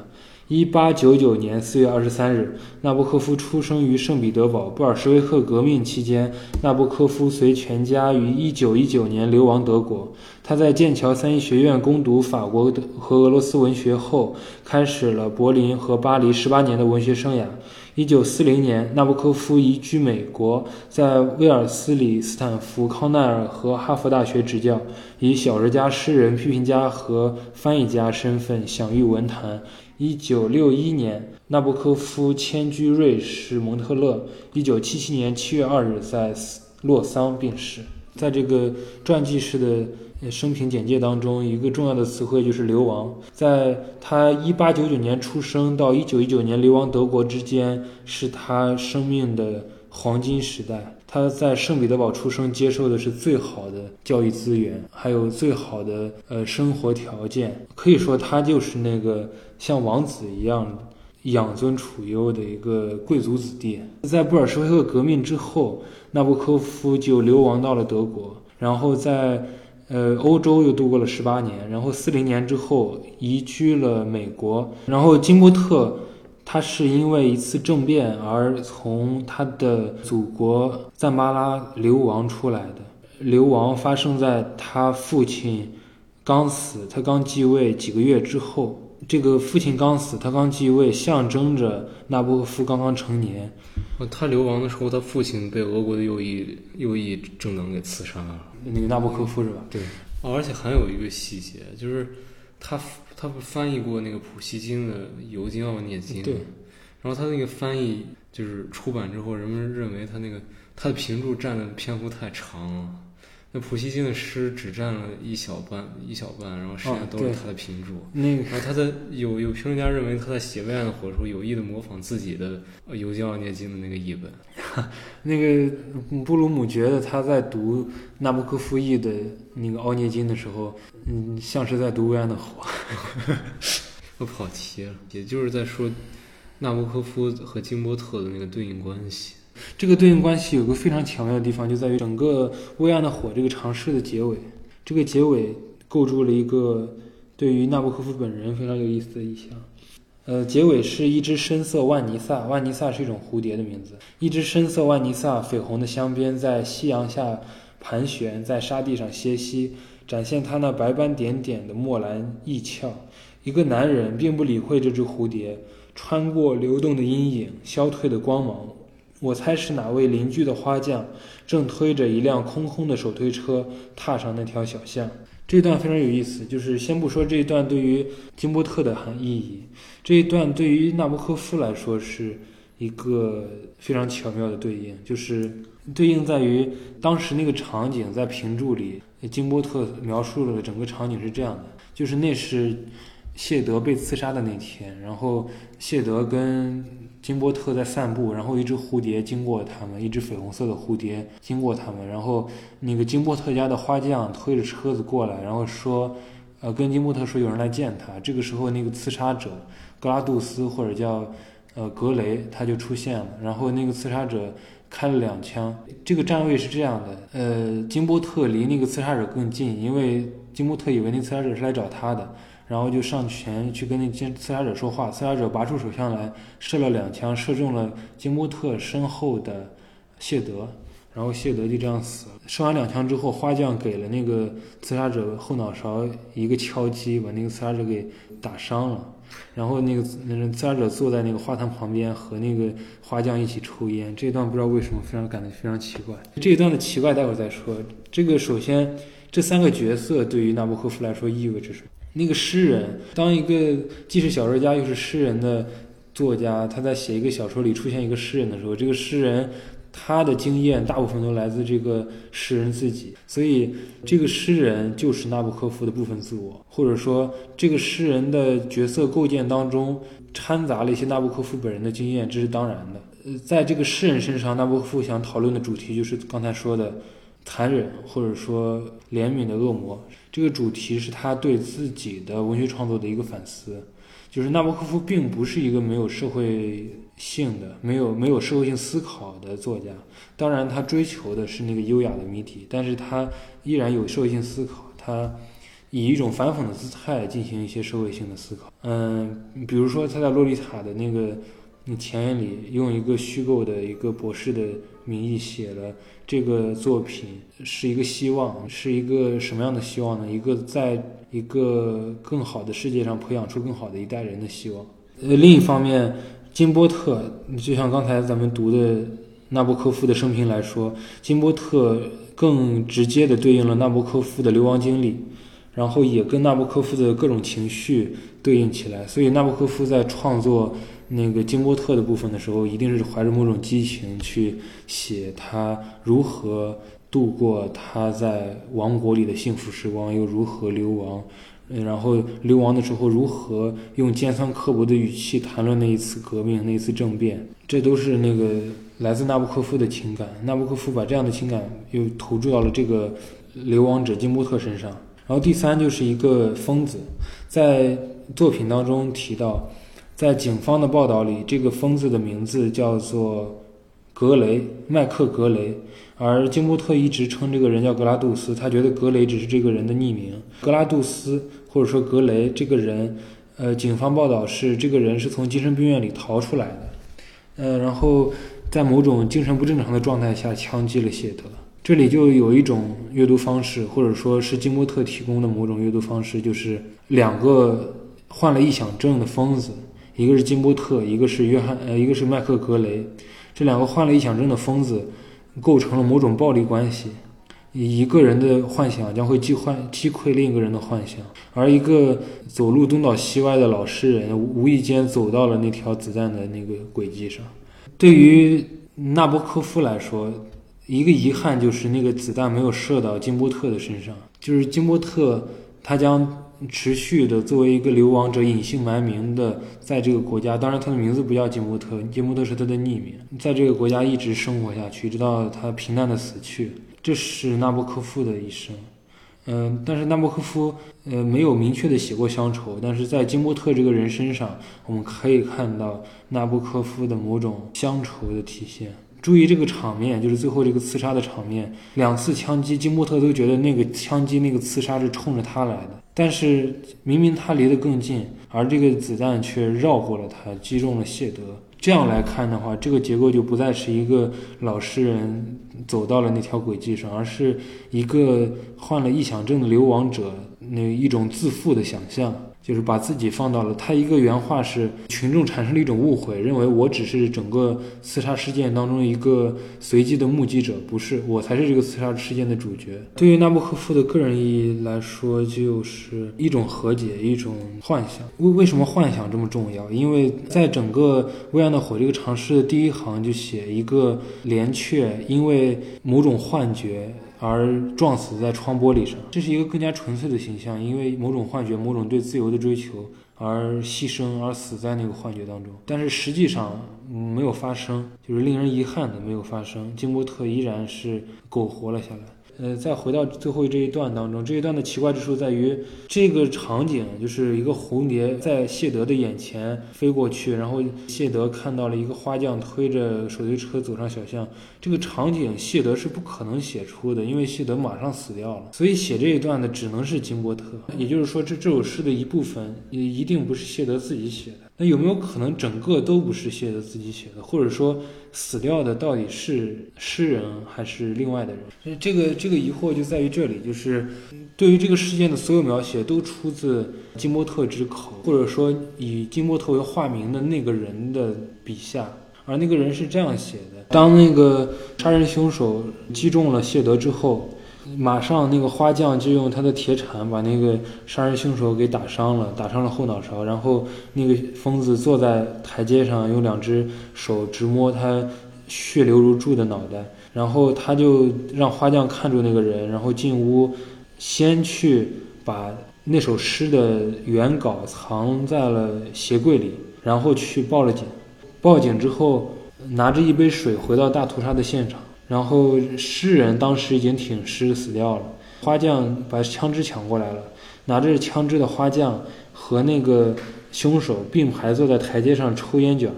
[0.49, 4.65] 一八九九年四月二十三日，纳博科夫出生于圣彼得堡。
[4.69, 6.31] 布尔什维克革命期间，
[6.61, 10.13] 纳博科夫随全家于一九一九年流亡德国。
[10.43, 17.47] 他在剑桥三一学院攻读法国和俄罗斯文学后，开始了柏林和巴黎十八年的文学生涯。
[17.95, 24.79] 一九四零年，纳博科夫移居美国，在威尔斯里、斯坦福、康奈尔和哈佛大学执教，
[25.21, 29.63] 以小说家、诗人、批评家和翻译家身份享誉文坛。
[29.97, 34.27] 一九六一年，纳博科夫迁居瑞士蒙特勒。
[34.53, 36.35] 一九七七年七月二日，在
[36.83, 37.83] 洛桑病逝。
[38.17, 38.73] 在这个
[39.05, 43.15] 传记式的生平简介当中，一个重要的词汇就是流亡。
[43.33, 50.97] 在他一八九九年出生到一九一九年流亡德国之间，是他生命的黄金时代。
[51.15, 57.65] 他在圣彼得堡出生，接受的是最好的教育资源，还有最好的呃生活条件。
[57.77, 60.77] 可以说，他就是那个像王子一样
[61.23, 63.79] 养尊处优的一个贵族子弟。
[64.03, 69.41] 在布尔什维克革命之后，纳博科夫就流亡到了德国，然后在
[69.87, 75.97] 呃欧洲又度过了十八年，然后四零年之后移居了美国，然后金波特。
[76.45, 82.83] 他是因为一次政变而从他的祖国赞巴拉流亡出来的。
[83.19, 85.73] 流亡发生在他父亲
[86.23, 88.81] 刚死，他刚继位几个月之后。
[89.07, 93.53] 这个父亲刚死，他刚继位，象征着纳博科夫刚刚成年。
[94.11, 98.41] 他流亡的时候，他父亲被俄国的右翼右翼政党给刺杀了。
[98.65, 99.63] 那个纳博科夫是吧？
[99.69, 99.83] 对。
[100.23, 102.15] 哦，而且还有一个细节，就是
[102.65, 102.81] 他。
[103.17, 106.35] 他不翻译过那个普希金的《尤金奥涅金》，对。
[107.01, 110.43] 然后他那个翻译就是出版之后，人们认为他那个
[110.75, 113.04] 他的评注占的篇幅太长了。
[113.57, 118.05] 那普希金的诗只占了一小半，一小半，然后剩下都是他的评注。
[118.13, 122.61] 那个，然后他在有有评论家认为他在写《未暗的火》的时候，有意的模仿自己的
[122.97, 124.29] 《尤金奥涅金》的那个译本。
[125.23, 125.73] 那个
[126.25, 127.89] 布鲁姆觉得他在读
[128.19, 129.13] 纳博科夫译的
[129.55, 132.67] 那个奥涅金的时候，嗯，像是在读《未暗的火》。
[134.19, 135.89] 我跑题了，也就是在说
[136.59, 139.35] 纳博科夫和金波特的那个对应关系。
[139.79, 142.51] 这个对应关系有个非常巧妙的地方，就在于整个
[142.83, 144.37] 《微暗的火》这个长诗的结尾，
[144.85, 145.55] 这个结尾
[145.89, 146.97] 构筑了一个
[147.37, 149.49] 对于纳博科夫本人非常有意思的意象。
[150.27, 153.93] 呃，结尾是一只深色万尼萨，万尼萨是一种蝴蝶的名字。
[154.19, 157.41] 一只深色万尼萨，绯红的镶边在夕阳下
[157.79, 159.75] 盘旋，在沙地上歇息，
[160.09, 162.91] 展现它那白斑点点的墨蓝翼鞘。
[163.43, 165.59] 一个男人并不理会这只蝴蝶，
[165.95, 168.69] 穿过流动的阴影，消退的光芒。
[169.25, 171.03] 我猜是哪位邻居的花匠
[171.47, 175.11] 正推着一辆空空的手推车踏上那条小巷。
[175.49, 178.05] 这段非常有意思，就是先不说这一段对于
[178.37, 179.63] 金波特的含意义，
[180.03, 182.39] 这一段对于纳博科夫来说是
[182.77, 185.51] 一个非常巧妙的对应，就是
[185.95, 186.69] 对应在于
[187.01, 192.77] 当时那个场景，在评注里，金波特描述了整个场景是这样的，就是那是
[193.35, 196.85] 谢德被刺杀的那天，然后谢德跟。
[197.25, 206.15] 金波特在散步，然后一只蝴蝶经过他们，一只绯红色的蝴蝶经过他们，然后那个金波特家的花匠推着车子过来，然后说，
[206.61, 208.21] 呃，跟金波特说有人来见他。
[208.21, 209.49] 这个时候，那个刺杀者
[209.99, 211.33] 格拉杜斯或者叫
[211.75, 214.53] 呃格雷他就出现了，然后那个刺杀者
[214.91, 215.75] 开了两枪。
[216.05, 222.35] 这个站位是这样的，呃，金波特离那个刺杀者更近，因为金波特以为那刺杀者是来找他的。
[222.67, 229.75] 然后就上前去跟那刺杀者说话，刺杀者拔出手枪来，射了两枪，射中了金波特身后的
[230.19, 230.67] 谢德，
[231.13, 232.35] 然后谢德就这样死了。
[232.47, 238.07] 射完两枪之后，花匠给了那个刺杀者后脑勺一个敲击，把那个刺杀者给
[238.41, 239.11] 打伤了。
[239.55, 242.73] 然后那个那个刺杀者坐在那个花坛旁边，和那个
[243.03, 244.15] 花匠一起抽烟。
[244.15, 246.15] 这一段不知道为什么非常感觉非常奇怪。
[246.41, 247.77] 这一段的奇怪待会儿再说。
[248.13, 248.97] 这个首先
[249.31, 251.89] 这三个角色对于纳博科夫来说意味着什么？
[252.15, 253.77] 那个诗人，当一个
[254.09, 255.67] 既是小说家又是诗人的
[256.15, 259.51] 作家，他在写一个小说里出现一个诗人的时候，这个诗人
[259.93, 263.75] 他的经验大部分都来自这个诗人自己，所以
[264.05, 270.01] 这个诗人就是纳博科夫的部分自我，或者说这个诗人的角色构建当中
[270.33, 273.01] 掺杂了一些纳博科夫本人的经验，这是当然的。
[273.25, 276.95] 呃，在这个诗人身上，纳博科夫想讨论的主题就是刚才说的
[277.45, 280.01] 残忍或者说怜悯的恶魔。
[280.35, 283.87] 这个主题是他对自己的文学创作的一个反思，
[284.29, 289.93] 就是纳博科夫并不是一个没有社会性的、没有没有社会性思考的作家。
[290.37, 293.31] 当然，他追求的是那个优雅的谜题，但是他
[293.63, 294.91] 依然有社会性思考。
[294.99, 295.33] 他
[295.91, 298.73] 以一种反讽的姿态进行一些社会性的思考。
[298.83, 301.37] 嗯，比如说他在《洛丽塔》的那个
[301.97, 304.61] 前言里，用一个虚构的一个博士的
[305.05, 305.93] 名义写了。
[306.27, 307.27] 这个作品
[307.65, 310.27] 是一个希望，是一个什么样的希望呢？
[310.33, 314.87] 一个在一个更好的世界上培养出更好的一代人的希望。
[315.21, 316.15] 呃，另一方面，
[316.53, 319.03] 金波特就像刚才咱们读的
[319.51, 322.01] 纳博科夫的生平来说，金波特
[322.35, 325.17] 更直接的对应了纳博科夫的流亡经历，
[325.75, 329.07] 然后也跟纳博科夫的各种情绪对应起来。
[329.07, 330.75] 所以，纳博科夫在创作。
[331.15, 336.77] 那个金波特的部分的时候，一定是怀着某种激情去写他如何
[337.11, 341.23] 度过他在王国里的幸福时光，又如何流亡，
[341.69, 348.61] 然后流亡的时候如何用尖酸刻薄的语气谈论那一次革命、那一次政变，这都是那个
[348.99, 350.29] 来自纳布科夫的情感。
[350.45, 353.15] 纳布科夫把这样的情感又投注到了这个
[353.55, 354.91] 流亡者金波特身上。
[355.27, 356.99] 然后第三就是一个疯子，
[357.49, 357.97] 在
[358.35, 359.71] 作品当中提到，
[360.17, 363.63] 在警方的报道里，这个疯子的名字叫做
[364.13, 365.77] 格雷麦克格雷，
[366.17, 370.35] 而金波特一直称这个人叫格拉杜斯，他觉得格雷只是这个人的匿名。
[370.61, 373.17] 格拉杜斯或者说格雷这个人，
[373.57, 376.91] 呃，警方报道是这个人是从精神病院里逃出来的，
[377.57, 378.33] 呃，然后
[378.71, 381.43] 在某种精神不正常的状态下枪击了谢德。
[381.83, 387.95] 这里就有一种阅读方式，或者说是金波特提供的某种阅读方式，就是两个
[388.29, 389.71] 患了臆想症的疯子，
[390.17, 393.05] 一个是金波特，一个是约翰，呃，一个是麦克格雷，
[393.55, 395.09] 这两个患了臆想症的疯子
[395.61, 397.11] 构成了某种暴力关系。
[397.73, 401.19] 一个人的幻想将会击坏击溃另一个人的幻想，
[401.55, 407.45] 而一个走路东倒西歪的老实人，无意间走到了那条子弹的那个轨迹上。
[407.99, 410.33] 对于纳博科夫来说，
[410.87, 415.49] 一个遗憾就是那个子弹没有射到金波特的身上，就是金波特
[415.83, 426.73] 他将持续的作为一个流亡者隐姓埋名的在这个国家，当然他的名字不叫金波特，金波特是他的匿名，在这个国家一直生活下去，直到他平淡的死去。
[427.03, 428.75] 这是纳博科夫的一生。
[429.47, 430.75] 嗯，但是纳博科夫
[431.05, 438.95] 呃没有明确的写过乡愁，但是在金波特这个人身上，我们可以看到纳博科夫的某种乡愁的体现。
[439.25, 451.41] 注意这个场面，就是最后这个刺杀的场面，两次枪击，金波特都觉得那个枪击、那个刺杀是冲着他来的，但是明明他离得更近，而这个子弹却绕过了他，击中了谢德。
[451.79, 455.59] 这样来看的话，这个结构就不再是一个老实人
[455.89, 457.59] 走到了那条轨迹上，而是
[457.91, 462.31] 一个患了臆想症的流亡者那一种自负的想象。
[462.67, 472.99] 就是把自己放到了他一个原话是群众产生了一种误会，认为我只是整个刺杀事件当中一个随机的目击者，不是我才是这个刺杀事件的主角。
[473.17, 478.27] 对于纳博科夫的个人意义来说，就是一种和解，一种幻想。
[478.39, 479.91] 为为什么幻想这么重要？
[479.91, 481.23] 因为在整个
[481.53, 487.15] 《微暗的火》这个长诗的第一行就写一个连雀因为某种幻觉。
[487.47, 495.71] 而撞死在窗玻璃上，这是一个更加纯粹的形象，因为某种幻觉、某种对自由的追求而牺牲，而死在那个幻觉当中。
[495.85, 499.95] 但是实际上没有发生，就是令人遗憾的没有发生。
[499.95, 502.23] 金波特依然是苟活了下来。
[502.59, 514.47] 呃，再回到最后这一段当中，这一段的奇怪之处在于，这个场景就是一个蝴蝶在谢德的眼前飞过去，然后谢德看到了一个花匠推着手推车走上小巷。
[514.81, 520.65] 这个场景谢德是不可能写出的，因为谢德马上死掉了，所以写这一段的只能是金波特。
[520.97, 524.64] 也就是说，这这首诗的一部分也一定不是谢德自己写的。
[524.77, 531.53] 那有没有可能整个都不是谢德自己写的，或者说死掉的到底是诗人还是另外的
[531.85, 531.97] 人？
[532.01, 534.09] 这个这个疑惑就在于这里，就是
[534.57, 542.11] 对于这个事件的所有描写都出自金波特之口，或者说以金波特为化名的那个人的笔下，
[542.45, 547.51] 而那个人是这样写的：当那个杀人凶手击中了谢德之后。
[547.99, 553.45] 马上，那个花匠就用他的铁铲把那个杀人凶手给打伤了，打伤了后脑勺。
[553.45, 558.27] 然后，那个疯子坐在台阶上，用两只手直摸他
[558.67, 560.03] 血流如注的脑袋。
[560.33, 563.71] 然后，他就让花匠看住那个人，然后进屋，
[564.19, 565.09] 先去
[565.45, 565.71] 把
[566.05, 571.05] 那首诗的原稿藏在了鞋柜里，然后去报了警。
[571.61, 572.55] 报警之后，
[572.91, 574.99] 拿着一杯水回到大屠杀的现场。
[575.29, 578.23] 然后诗人当时已经挺尸死掉了，
[578.63, 580.43] 花匠把枪支抢过来了，
[580.85, 583.35] 拿着枪支的花匠和那个
[583.73, 586.11] 凶手并排坐在台阶上抽烟卷，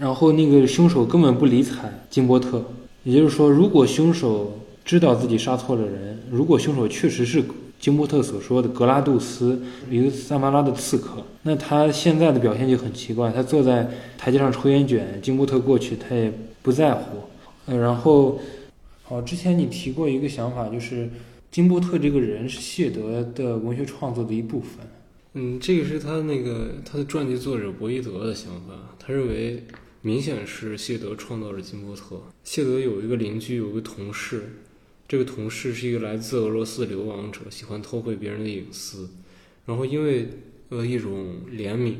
[0.00, 2.62] 然后那个凶手根本不理睬金波特，
[3.02, 7.42] 也就是说，如果凶手知道自己杀错了人，如果凶手确实是
[7.80, 17.02] 金波特所说的格拉杜斯一个萨马拉的刺客，那他现在的表现就很奇怪，他坐在台阶上抽烟卷，金波特过去他也不在乎。
[17.66, 18.38] 呃，然后，
[19.04, 21.08] 好，之前你提过一个想法，就是
[21.50, 24.86] 金波特这个人是谢德的文学创作的一部分。
[25.32, 29.64] 嗯，这个是他那个他的传记作者博伊德的想法，他认为
[30.02, 32.20] 明显是谢德创造了金波特。
[32.44, 34.42] 谢德有一个邻居，有个同事，
[35.08, 39.08] 这个同事是一个来自俄罗斯的流亡者，喜欢偷窥别人的隐私，
[39.64, 40.28] 然后因为
[40.68, 41.94] 呃一种怜悯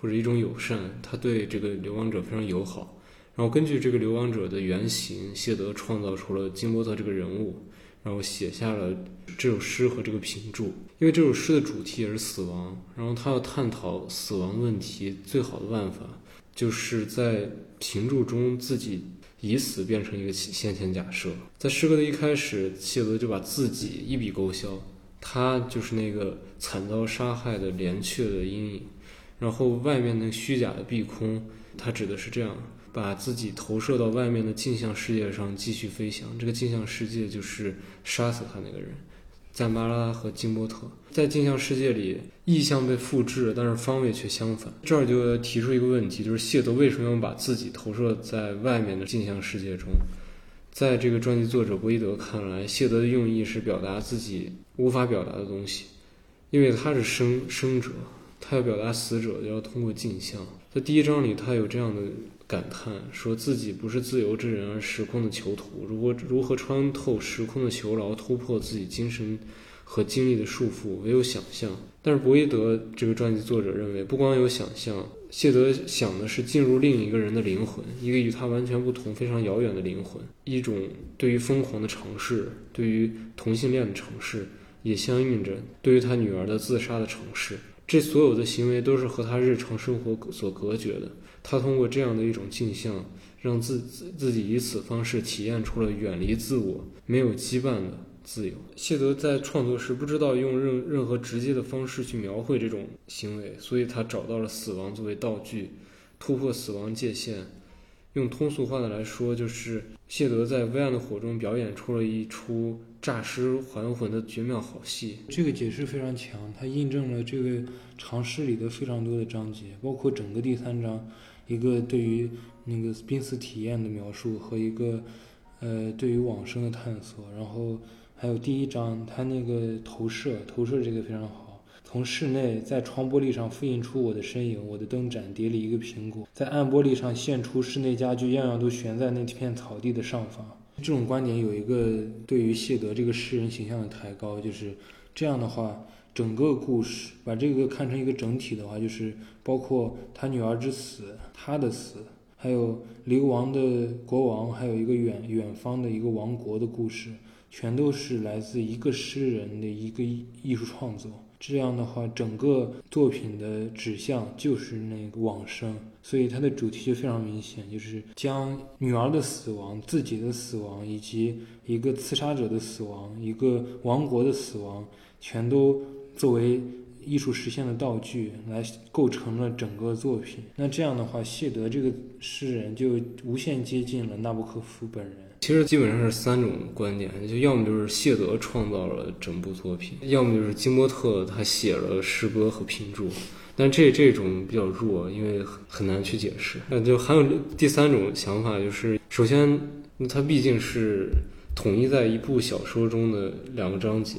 [0.00, 2.97] 或者一种友善，他对这个流亡者非常友好。
[3.38, 7.62] 然后根据这个流亡者的原型，谢德创造出了金波特这个人物。
[8.04, 8.96] 然后写下了
[9.36, 10.66] 这首诗和这个评注。
[10.98, 16.18] 因为这首诗的主题也是死亡，然后他要探讨死亡问题，最好的办法
[16.54, 19.04] 就是在评注中自己
[19.40, 21.30] 以死变成一个先前假设。
[21.58, 24.80] 在诗歌的一开始，谢德就把自己一笔勾销，
[25.20, 28.82] 他就是那个惨遭杀害的连雀的阴影，
[29.40, 31.44] 然后外面那虚假的碧空，
[31.76, 32.56] 他指的是这样。
[33.00, 38.88] 把自己投射到外面的镜像世界上继续飞翔，这个镜像世界就是杀死他那个人，
[39.52, 44.74] 赞巴拉和金波特在镜像世界里，意象被复制，但是方位却相反。
[44.82, 49.90] 这儿就提出一个问题，就是谢德为什么要把自己投射在外面的镜像世界中？
[50.72, 55.84] 在这个专辑作者博伊德看来，谢德的用意是表达自己无法表达的东西，
[56.50, 57.92] 因为他是生生者，
[58.40, 60.44] 他要表达死者，要通过镜像。
[60.74, 62.02] 在第一章里，他有这样的。
[62.48, 65.86] 感叹说自己不是自由之人，而时空的囚徒。
[65.86, 69.38] 如果如何穿透时空的囚牢，突破自己精神
[69.84, 71.70] 和精力的束缚，唯有想象。
[72.00, 80.88] 但是博伊德这个传记作者认为，不光有想象，谢德想的是进入另一个人的灵魂，一个与他完全不同、非常遥远的灵魂，一种
[81.18, 84.48] 对于疯狂的尝试，对于同性恋的尝试，
[84.82, 87.58] 也相应着对于他女儿的自杀的尝试。
[87.86, 91.10] 这所有的行为都是和他日常生活所隔绝的。
[91.42, 93.04] 他通过这样的一种镜像，
[93.40, 98.54] 让自自自己以此方式体验出了远离自我、没有羁绊的自由。
[98.76, 105.70] 谢德在创作时不知道用任任何直接的方式去描绘这种行为，所以他找到了死亡作为道具，
[106.18, 107.46] 突破死亡界限。
[108.14, 115.18] 用通俗话的来说，就是谢德在微暗的火中表演出了一出诈尸还魂的绝妙好戏。
[115.28, 117.62] 这个解释非常强，它印证了这个
[117.96, 121.08] 长诗里的非常多的章节，包括整个第三章。
[121.48, 122.30] 一个对于
[122.64, 125.02] 那个濒死体验的描述和一个，
[125.58, 127.78] 呃，对于往生的探索，然后
[128.14, 131.64] 还有第一章，它那个投射，投射这个非常好。
[131.82, 140.46] 从室内在窗玻璃上复印出我的身影，我的灯盏叠了一个苹果，在暗玻璃上现出室内家具，样样都悬在那片草地的上方。
[140.76, 144.76] 这种观点有一个对于谢德这个诗人形象的抬高，就是
[145.14, 145.84] 这样的话。
[146.18, 151.98] 整个故事把这个看成一个整体的话，就是包括他女儿之死，他的死，
[152.36, 157.12] 还有流亡的国王，还有一个远远方的一个王国的故事，
[157.52, 160.02] 全都是来自一个诗人的一个
[160.42, 161.08] 艺术创作。
[161.38, 174.84] 这样的话，整个作品的指向就是那个往生，所以它的主题就非常明显，就是将女儿的死亡、自己的死亡，以及一个刺杀者的死亡、一个王国的死亡，
[175.20, 175.80] 全都。
[176.18, 176.60] 作为
[177.04, 185.14] 艺术实现的道具来构成了整个作品，那这样的话，谢德这个诗人就无限接近了纳博科夫本人。
[185.40, 193.08] 其实基本上是三种观点，就要么就是谢德创造了整部作品，要么就是金波特他写了诗歌和评注，
[193.54, 196.58] 但这这种比较弱，因为很难去解释。
[196.68, 197.24] 那就还有
[197.56, 199.60] 第三种想法，就是首先，
[200.08, 201.10] 它毕竟是
[201.54, 204.16] 统一在一部小说中的两个章节。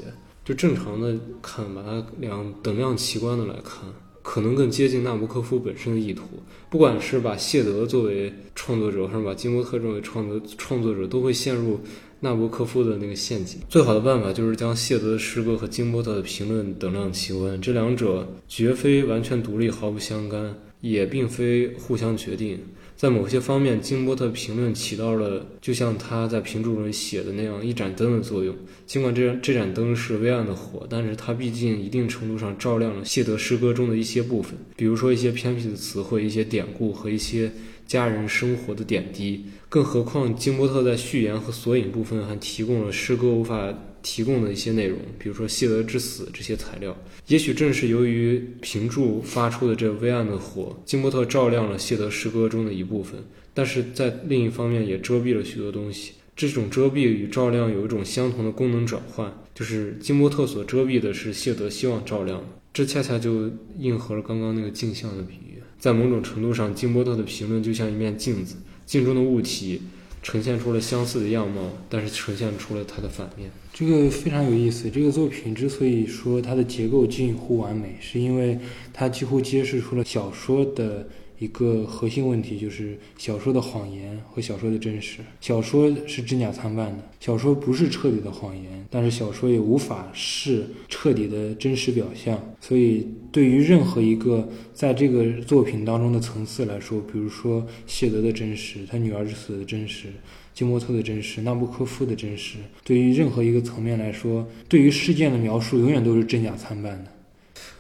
[0.50, 3.88] 就正常的看，把它两等量齐观的来看，
[4.24, 6.24] 可能更接近纳博科夫本身的意图。
[6.72, 11.80] 不管是把谢德作为创作者，还是把金波特作为创作创作者，都会陷入
[12.22, 13.60] 纳博科夫的那个陷阱。
[13.70, 22.58] 最好的办法就是将谢德的诗歌和金波特的评论等量齐观，这两者绝非完全独立、毫不相干，也并非互相决定。
[23.00, 28.54] 在某些方面，金波特评论起到了就像他在评注中写的那样一盏灯的作用。
[28.86, 37.50] 尽管这这盏灯是微暗的火，但是它毕竟一定程度上照亮了谢德诗歌中的一些部分，比如说一些偏僻的词汇、一些典故和一些
[37.90, 39.44] 家人生活的点滴。
[39.68, 43.74] 更何况，金波特在序言和索引部分还提供了诗歌无法。
[44.02, 46.96] 提供的一些内容，比如说谢德之死这些材料，
[47.28, 53.22] 也许正是由于评注发出的这微暗的火，金波特照亮了谢德诗歌中的一部分，
[53.54, 56.14] 但是在另一方面也遮蔽了许多东西。
[56.34, 65.49] 这种遮蔽与照亮有一种相同的功能转换，就是金波特所遮蔽的是谢德希望照亮的，这恰恰就应和了刚刚那个镜像的比喻。
[65.80, 69.82] 在某种程度上，金波特的评论就像一面镜子，镜中的物体。
[70.22, 73.50] 呈现出了相似的样貌，但是呈现出了它的反面。
[73.74, 74.90] 这个非常有意思。
[74.90, 78.60] 这个作品之所以说它的结构近乎完美，是因为
[78.92, 81.08] 它几乎揭示出了小说的。
[81.40, 85.20] 一个核心问题就是小说的谎言和小说的真实。
[85.42, 92.40] 小说是真假参半的，小说不是彻底的谎言，但是小说也无法是彻底的真实表象。
[92.60, 100.08] 所以，对于任何一个在这个作品当中的层次来说，比如说谢德的真实，他女儿之死的真实。
[100.54, 102.58] 金波特的真实、纳布科夫的真实。
[102.84, 107.12] 对于任何一个层面来说，对于事件的描述永远都是真假参半的。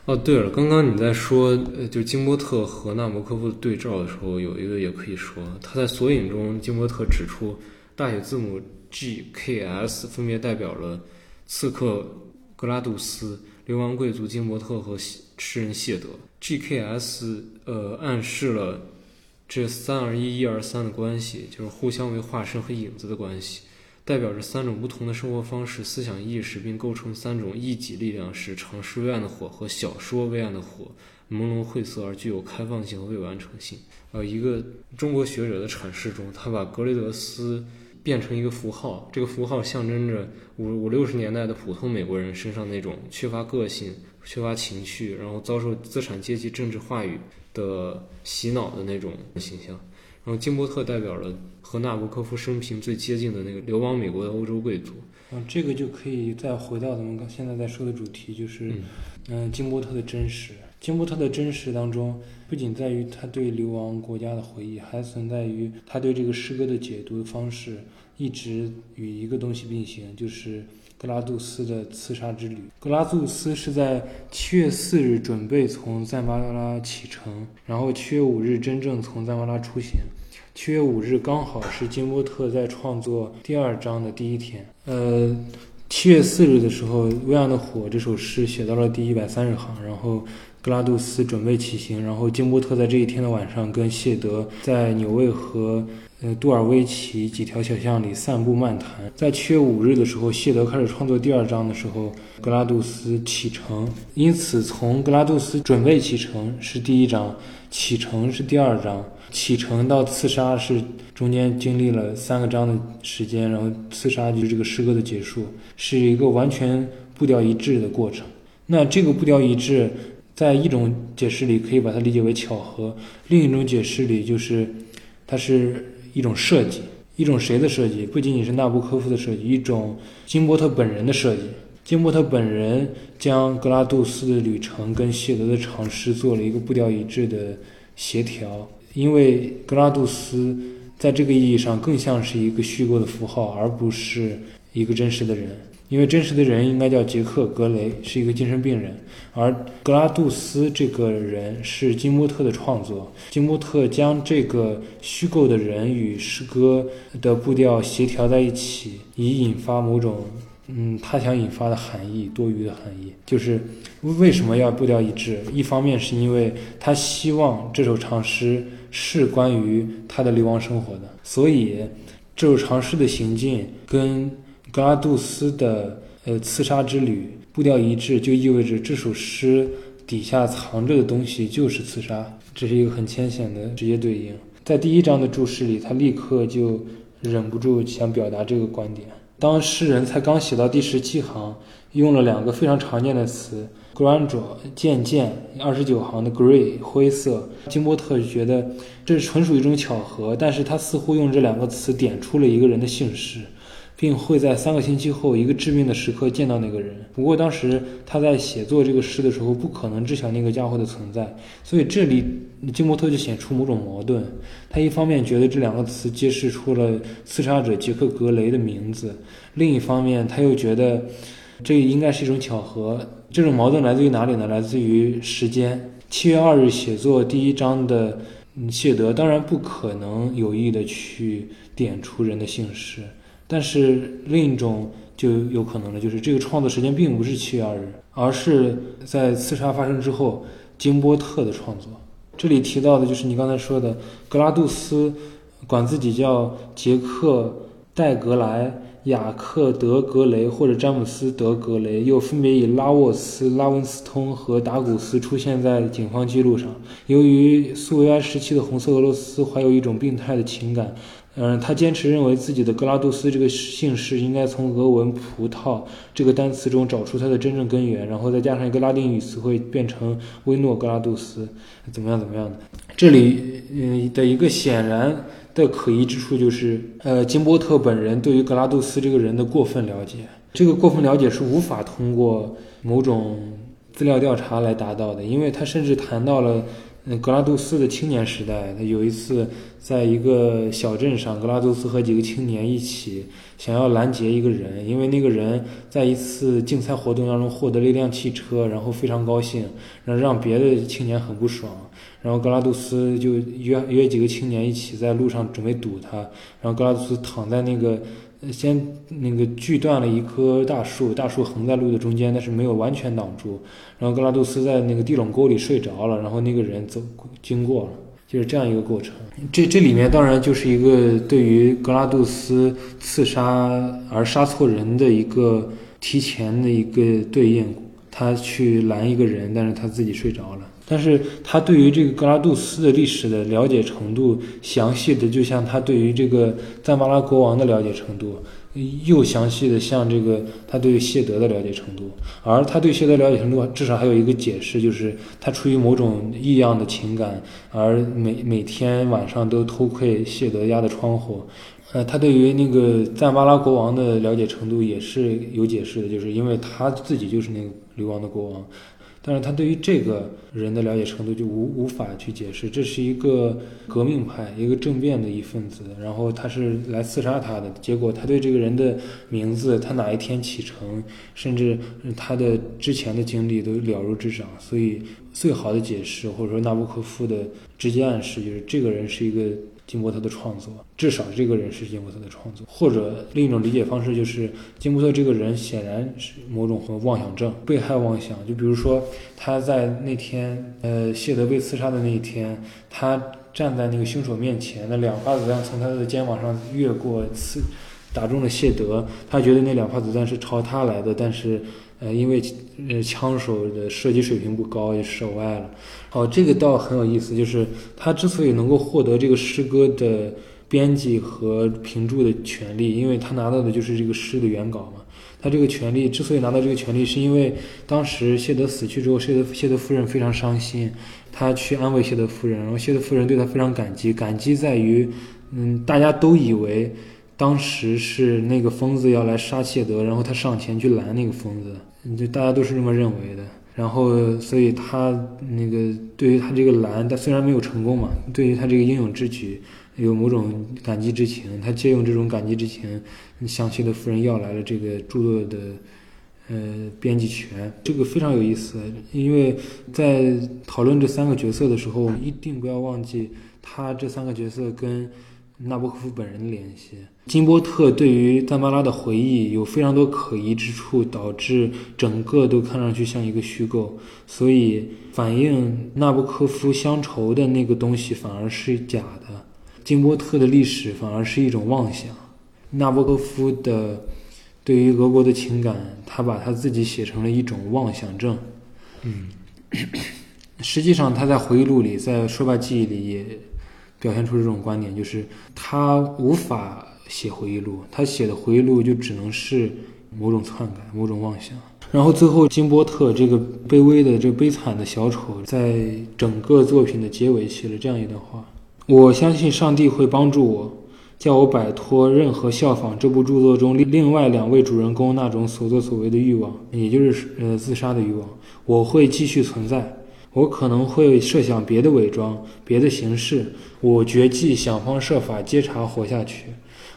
[0.10, 7.56] 哦，对了，刚刚你在说呃，就金波特和纳博科夫的对照的时候，有一个也可以说，他在索引中，金波特指出
[7.96, 11.00] 大写字母 G、K、S 分别代表了
[11.46, 12.04] 刺客
[12.56, 16.08] 格拉杜斯、流亡贵族金伯特和诗人谢德。
[16.42, 18.82] G、K、S 呃暗示了
[19.48, 23.62] 这三二一、一二三的关系，就是互相为化身和影子的关系。
[24.10, 30.88] 代表着三种不同的生活方式、思想意识，并构成三种异己力量：是常识微暗的火和小说微暗的火，
[31.30, 33.78] 朦胧晦涩而具有开放性和未完成性。
[34.12, 34.66] 呃，一个
[34.98, 37.64] 中国学者的阐释中，他把格雷德斯
[38.02, 43.94] 变成一个符号，这个符号象征着五五六十年代的普通美国人身上那种缺乏个性、
[44.26, 47.20] 缺乏情趣，然后遭受资产阶级政治话语
[47.54, 49.80] 的洗脑的那种形象。
[50.30, 54.94] 然后金伯特代表了和纳博科夫生平最接近的那个流亡美国的欧洲贵族。
[55.32, 58.72] 嗯，这个就可以再回到咱们刚现在在说的主题，就是
[59.28, 60.54] 嗯，金伯特的真实。
[60.80, 67.78] 金伯特的真实当中，不仅在于他对流亡国家的回忆，还存在于他对这个诗歌的解读方式，
[68.18, 70.64] 一直与一个东西并行，就是
[71.00, 72.60] 格拉杜斯的刺杀之旅。
[72.80, 80.00] 格拉杜斯是在七月四日准备从赞巴拉启程，然后七月五日真正从赞巴拉出行。
[80.62, 84.70] 七月五日刚好是金波特在创作第二章的第一天。
[84.88, 85.34] 呃，
[85.88, 90.22] 七月四日的时候，《微暗的火》这首诗写到了第一百三十行，然后
[90.62, 95.82] 格拉杜斯准备起行，然后金波特在这一天的晚上跟谢德在纽卫和
[96.22, 98.90] 呃杜尔维奇几条小巷里散步漫谈。
[99.16, 102.12] 在七月五日的时候，谢德开始创作第二章的时候，
[102.42, 107.34] 格拉杜斯启程，因此从格拉杜斯准备启程是第一章，
[107.72, 109.04] 启程是第二章。
[109.32, 110.82] 启程到刺杀是
[111.14, 115.46] 中间经历了三个章的时间，然后刺杀就是这个诗歌的结束，
[115.78, 118.26] 是一个完全步调一致的过程。
[118.66, 119.90] 那这个步调一致，
[120.36, 122.94] 在一种解释里可以把它理解为巧合，
[123.30, 124.68] 另一种解释里就是
[125.26, 126.82] 它是一种设计，
[127.16, 128.06] 一种谁的设计？
[128.06, 131.42] 不仅仅是纳布科夫的设计，一种金伯特本人的设计。
[131.84, 132.88] 金伯特本人
[133.18, 137.58] 将格拉杜斯的旅程跟谢德的尝试做了一个步调一致的
[137.96, 138.70] 协调。
[138.94, 140.58] 因为格拉杜斯
[140.98, 144.38] 在这个意义上更像是一个虚构的符号，而不是
[144.74, 145.50] 一个真实的人。
[145.90, 148.96] 因为真实的人应该叫杰克·格雷，是一个精神病人，
[149.34, 153.12] 而格拉杜斯这个人是金波特的创作。
[153.32, 156.86] 金波特将这个虚构的人与诗歌
[157.22, 160.24] 的步调协调在一起，以引发某种。
[160.72, 163.60] 嗯，他想引发的含义，多余的含义，就是
[164.04, 165.40] 为什么要步调一致？
[165.52, 171.78] 一方面是因为他希望这首长诗是关于他的流亡生活的，所以
[172.36, 174.30] 这首长诗的行进跟
[174.72, 179.68] 格拉杜斯的呃刺杀之旅步调一致，就意味着这首诗
[180.06, 184.34] 底下藏着的东西就是刺杀，这是一个很浅显的直接对应。
[184.64, 186.86] 在第一章的注释里，他立刻就
[187.22, 189.08] 忍不住想表达这个观点。
[189.40, 191.56] 当诗人才刚写到第十七行，
[191.94, 197.50] 用了两个非常常见的词 g r a n d e 渐渐，二十九行的 “grey” 灰色。
[197.70, 198.70] 金波特觉得
[199.06, 203.40] 这是纯属一种巧合，但是他似乎用这两个词点出了一个人的姓氏。
[204.00, 206.96] 并会在三个星期后一个致命的时刻见到那个人。
[207.14, 211.36] 不过当时他在写作这个诗的时候，不可能知晓那个家伙的存在。
[211.66, 212.24] 所以这里
[212.72, 214.24] 金伯特就显出某种矛盾。
[214.70, 219.14] 他一方面觉得这两个词揭示出了刺杀者杰克·格雷的名字，
[219.56, 221.04] 另一方面他又觉得
[221.62, 223.06] 这应该是一种巧合。
[223.30, 224.48] 这种矛盾来自于哪里呢？
[224.48, 225.92] 来自于时间。
[226.10, 228.18] 七月二日写作第一章的
[228.72, 233.02] 谢德当然不可能有意的去点出人的姓氏。
[233.52, 240.46] 但是另一种就有可能了，就是这个创作时间并不是七月二日，而是在刺杀发生之后，
[240.78, 241.90] 金波特的创作。
[242.38, 243.98] 这里提到的就是你刚才说的，
[244.28, 245.12] 格拉杜斯
[245.66, 247.44] 管自己叫杰克·
[247.96, 256.70] 戴格莱、雅克·德格雷或者詹姆斯·德格雷，又分别以拉沃斯、拉文斯通和达古斯出现在警方记录上。
[257.08, 260.94] 由于苏维埃时期的红色俄罗斯怀有一种病态的情感。
[261.42, 265.82] 嗯，他坚持认为自己的格拉杜斯这个姓氏应该从俄文“葡萄”
[266.14, 271.48] 这个单词中找出它的真正根源，然后再加上一个拉丁语词汇，变成威诺格拉杜斯，
[271.94, 272.58] 怎么样怎么样的？
[272.98, 275.26] 这里嗯的一个显然
[275.56, 280.18] 的可疑之处就是，呃，金波特本人对于格拉杜斯这个人的过分了解，
[280.52, 283.38] 这个过分了解是无法通过某种
[283.94, 286.66] 资料调查来达到的，因为他甚至谈到了。
[287.12, 289.48] 嗯，格拉杜斯的青年时代，他有一次
[289.80, 293.26] 在一个小镇上，格拉杜斯和几个青年一起
[293.58, 299.66] 想要拦截一个人，因为那个人在一次竞赛活动当中获得了一辆汽车，然后非常高兴，
[300.06, 301.72] 然后让别的青年很不爽，
[302.22, 306.18] 然后格拉杜斯就约约几个青年一起在路上准备堵他，
[306.62, 308.00] 然后格拉杜斯躺在那个。
[308.52, 313.60] 先那个锯断了一棵大树，大树横在路的中间，但是没有完全挡住。
[313.98, 317.02] 然后格拉杜斯在那个地垄沟里睡着了，然后那个人走
[317.44, 317.90] 经过了，
[318.28, 319.14] 就是这样一个过程。
[319.52, 325.70] 这这里面当然就是一个对于格拉杜斯刺杀而杀错人的一个
[326.00, 327.66] 提前的一个对应，
[328.10, 330.62] 他去拦一个人，但是他自己睡着了。
[330.90, 338.40] 但是他对于这个格拉杜斯的历史的了解程度，详细的就像他对于这个赞巴拉国王的了解程度，
[339.06, 342.10] 又详细的像这个他对谢德的了解程度。
[342.44, 347.40] 而他对谢德了解程度，至少还有一个解释，就是他出于某种异样的情感，
[347.72, 351.44] 而每每天晚上都偷窥谢德家的窗户。
[351.92, 358.66] 呃，他对于那个赞巴拉国王的了解程度也是有解释的，就是因为他自己就是那个流亡的国王。
[359.30, 368.98] 但是他对于这个人的了解程度就无无法去解释，这是一个革命派，一个政变的一份子，然后他是来刺杀他的，结果他对这个人的
[369.30, 371.04] 名字，他哪一天启程，
[371.36, 371.78] 甚至
[372.18, 379.56] 他的之前的经历都了如指掌，所以最好的解释或者说纳博科夫的直接暗示就是这个人是一个。
[379.90, 388.38] 金伯特的创作，至少这个人是金伯特的创作，或者另一种理解方式就是金伯特这个人显然是某种和妄想症、被害妄想。
[388.48, 389.04] 就比如说
[389.36, 393.20] 他在那天，呃，谢德被刺杀的那一天，他
[393.52, 397.60] 站在那个凶手面前，那两发子弹从他的肩膀上越过，刺
[398.14, 401.60] 打中了谢德，他觉得那两发子弹是朝他来的，但是。
[402.00, 402.42] 呃，因为
[402.88, 405.70] 呃枪手的射击水平不高，也射歪了。
[406.12, 410.34] 哦，这个倒很有意思，就是他之所以能够获得这个诗歌的
[410.68, 415.02] 编辑和评注的权利，因为他拿到的就是这个诗的原稿嘛。
[415.42, 417.56] 他这个权利之所以拿到这个权利，是因为
[417.88, 420.92] 当时谢德死去之后，谢德谢德夫人非常伤心，
[421.32, 425.08] 他去安慰谢德夫人，然后谢德夫人对他非常感激，感激在于，
[425.52, 426.94] 嗯，大家都以为
[427.38, 431.74] 当时是那个疯子要来杀谢德，然后他上前去拦那个疯子。
[432.18, 433.44] 就大家都是这么认为的，
[433.76, 435.12] 然后所以他
[435.50, 439.62] 那个对于他这个蓝，他虽然没有成功嘛，对于他这个英勇之举
[439.98, 441.60] 有某种感激之情。
[441.62, 443.02] 他借用这种感激之情，
[443.46, 445.58] 向谢德夫人要来了这个著作的
[446.50, 448.82] 呃编辑权，这个非常有意思。
[449.12, 449.58] 因为
[449.92, 450.34] 在
[450.66, 453.32] 讨论这三个角色的时候，一定不要忘记
[453.62, 455.10] 他这三个角色跟。
[455.62, 456.92] 纳博科夫本人的联系，
[457.26, 469.46] 金波特对于赞巴拉的回忆有非常多可疑之处，导致整个都看上去像一个虚构，所以反映纳博科夫乡愁的那个东西反而是假的，
[469.84, 472.10] 金波特的历史反而是一种妄想，
[472.72, 474.06] 纳博科夫的
[474.64, 478.38] 对于俄国的情感，他把他自己写成了一种妄想症，
[479.04, 479.28] 嗯，
[480.62, 483.26] 实际上他在回忆录里，在说吧记忆里也。
[484.00, 489.72] 表现出这种观点，就是他无法写回忆录，他写的回忆录就只能是
[490.18, 491.58] 某种篡改、某种妄想。
[491.92, 493.36] 然后最后，金波特这个
[493.68, 498.46] 卑微的、这悲惨的小丑，在整个作品的结尾写了这样一段话：
[498.86, 500.72] 我相信上帝会帮助我，
[501.18, 508.30] 叫我摆脱任何效仿这部著作中另外两位主人公那种所作所为的欲望，也就是呃自杀的欲望。
[508.66, 509.99] 我会继续存在。
[510.34, 513.54] 我可能会设想别的伪装，别的形式。
[513.82, 516.46] 我绝技想方设法接茬活下去。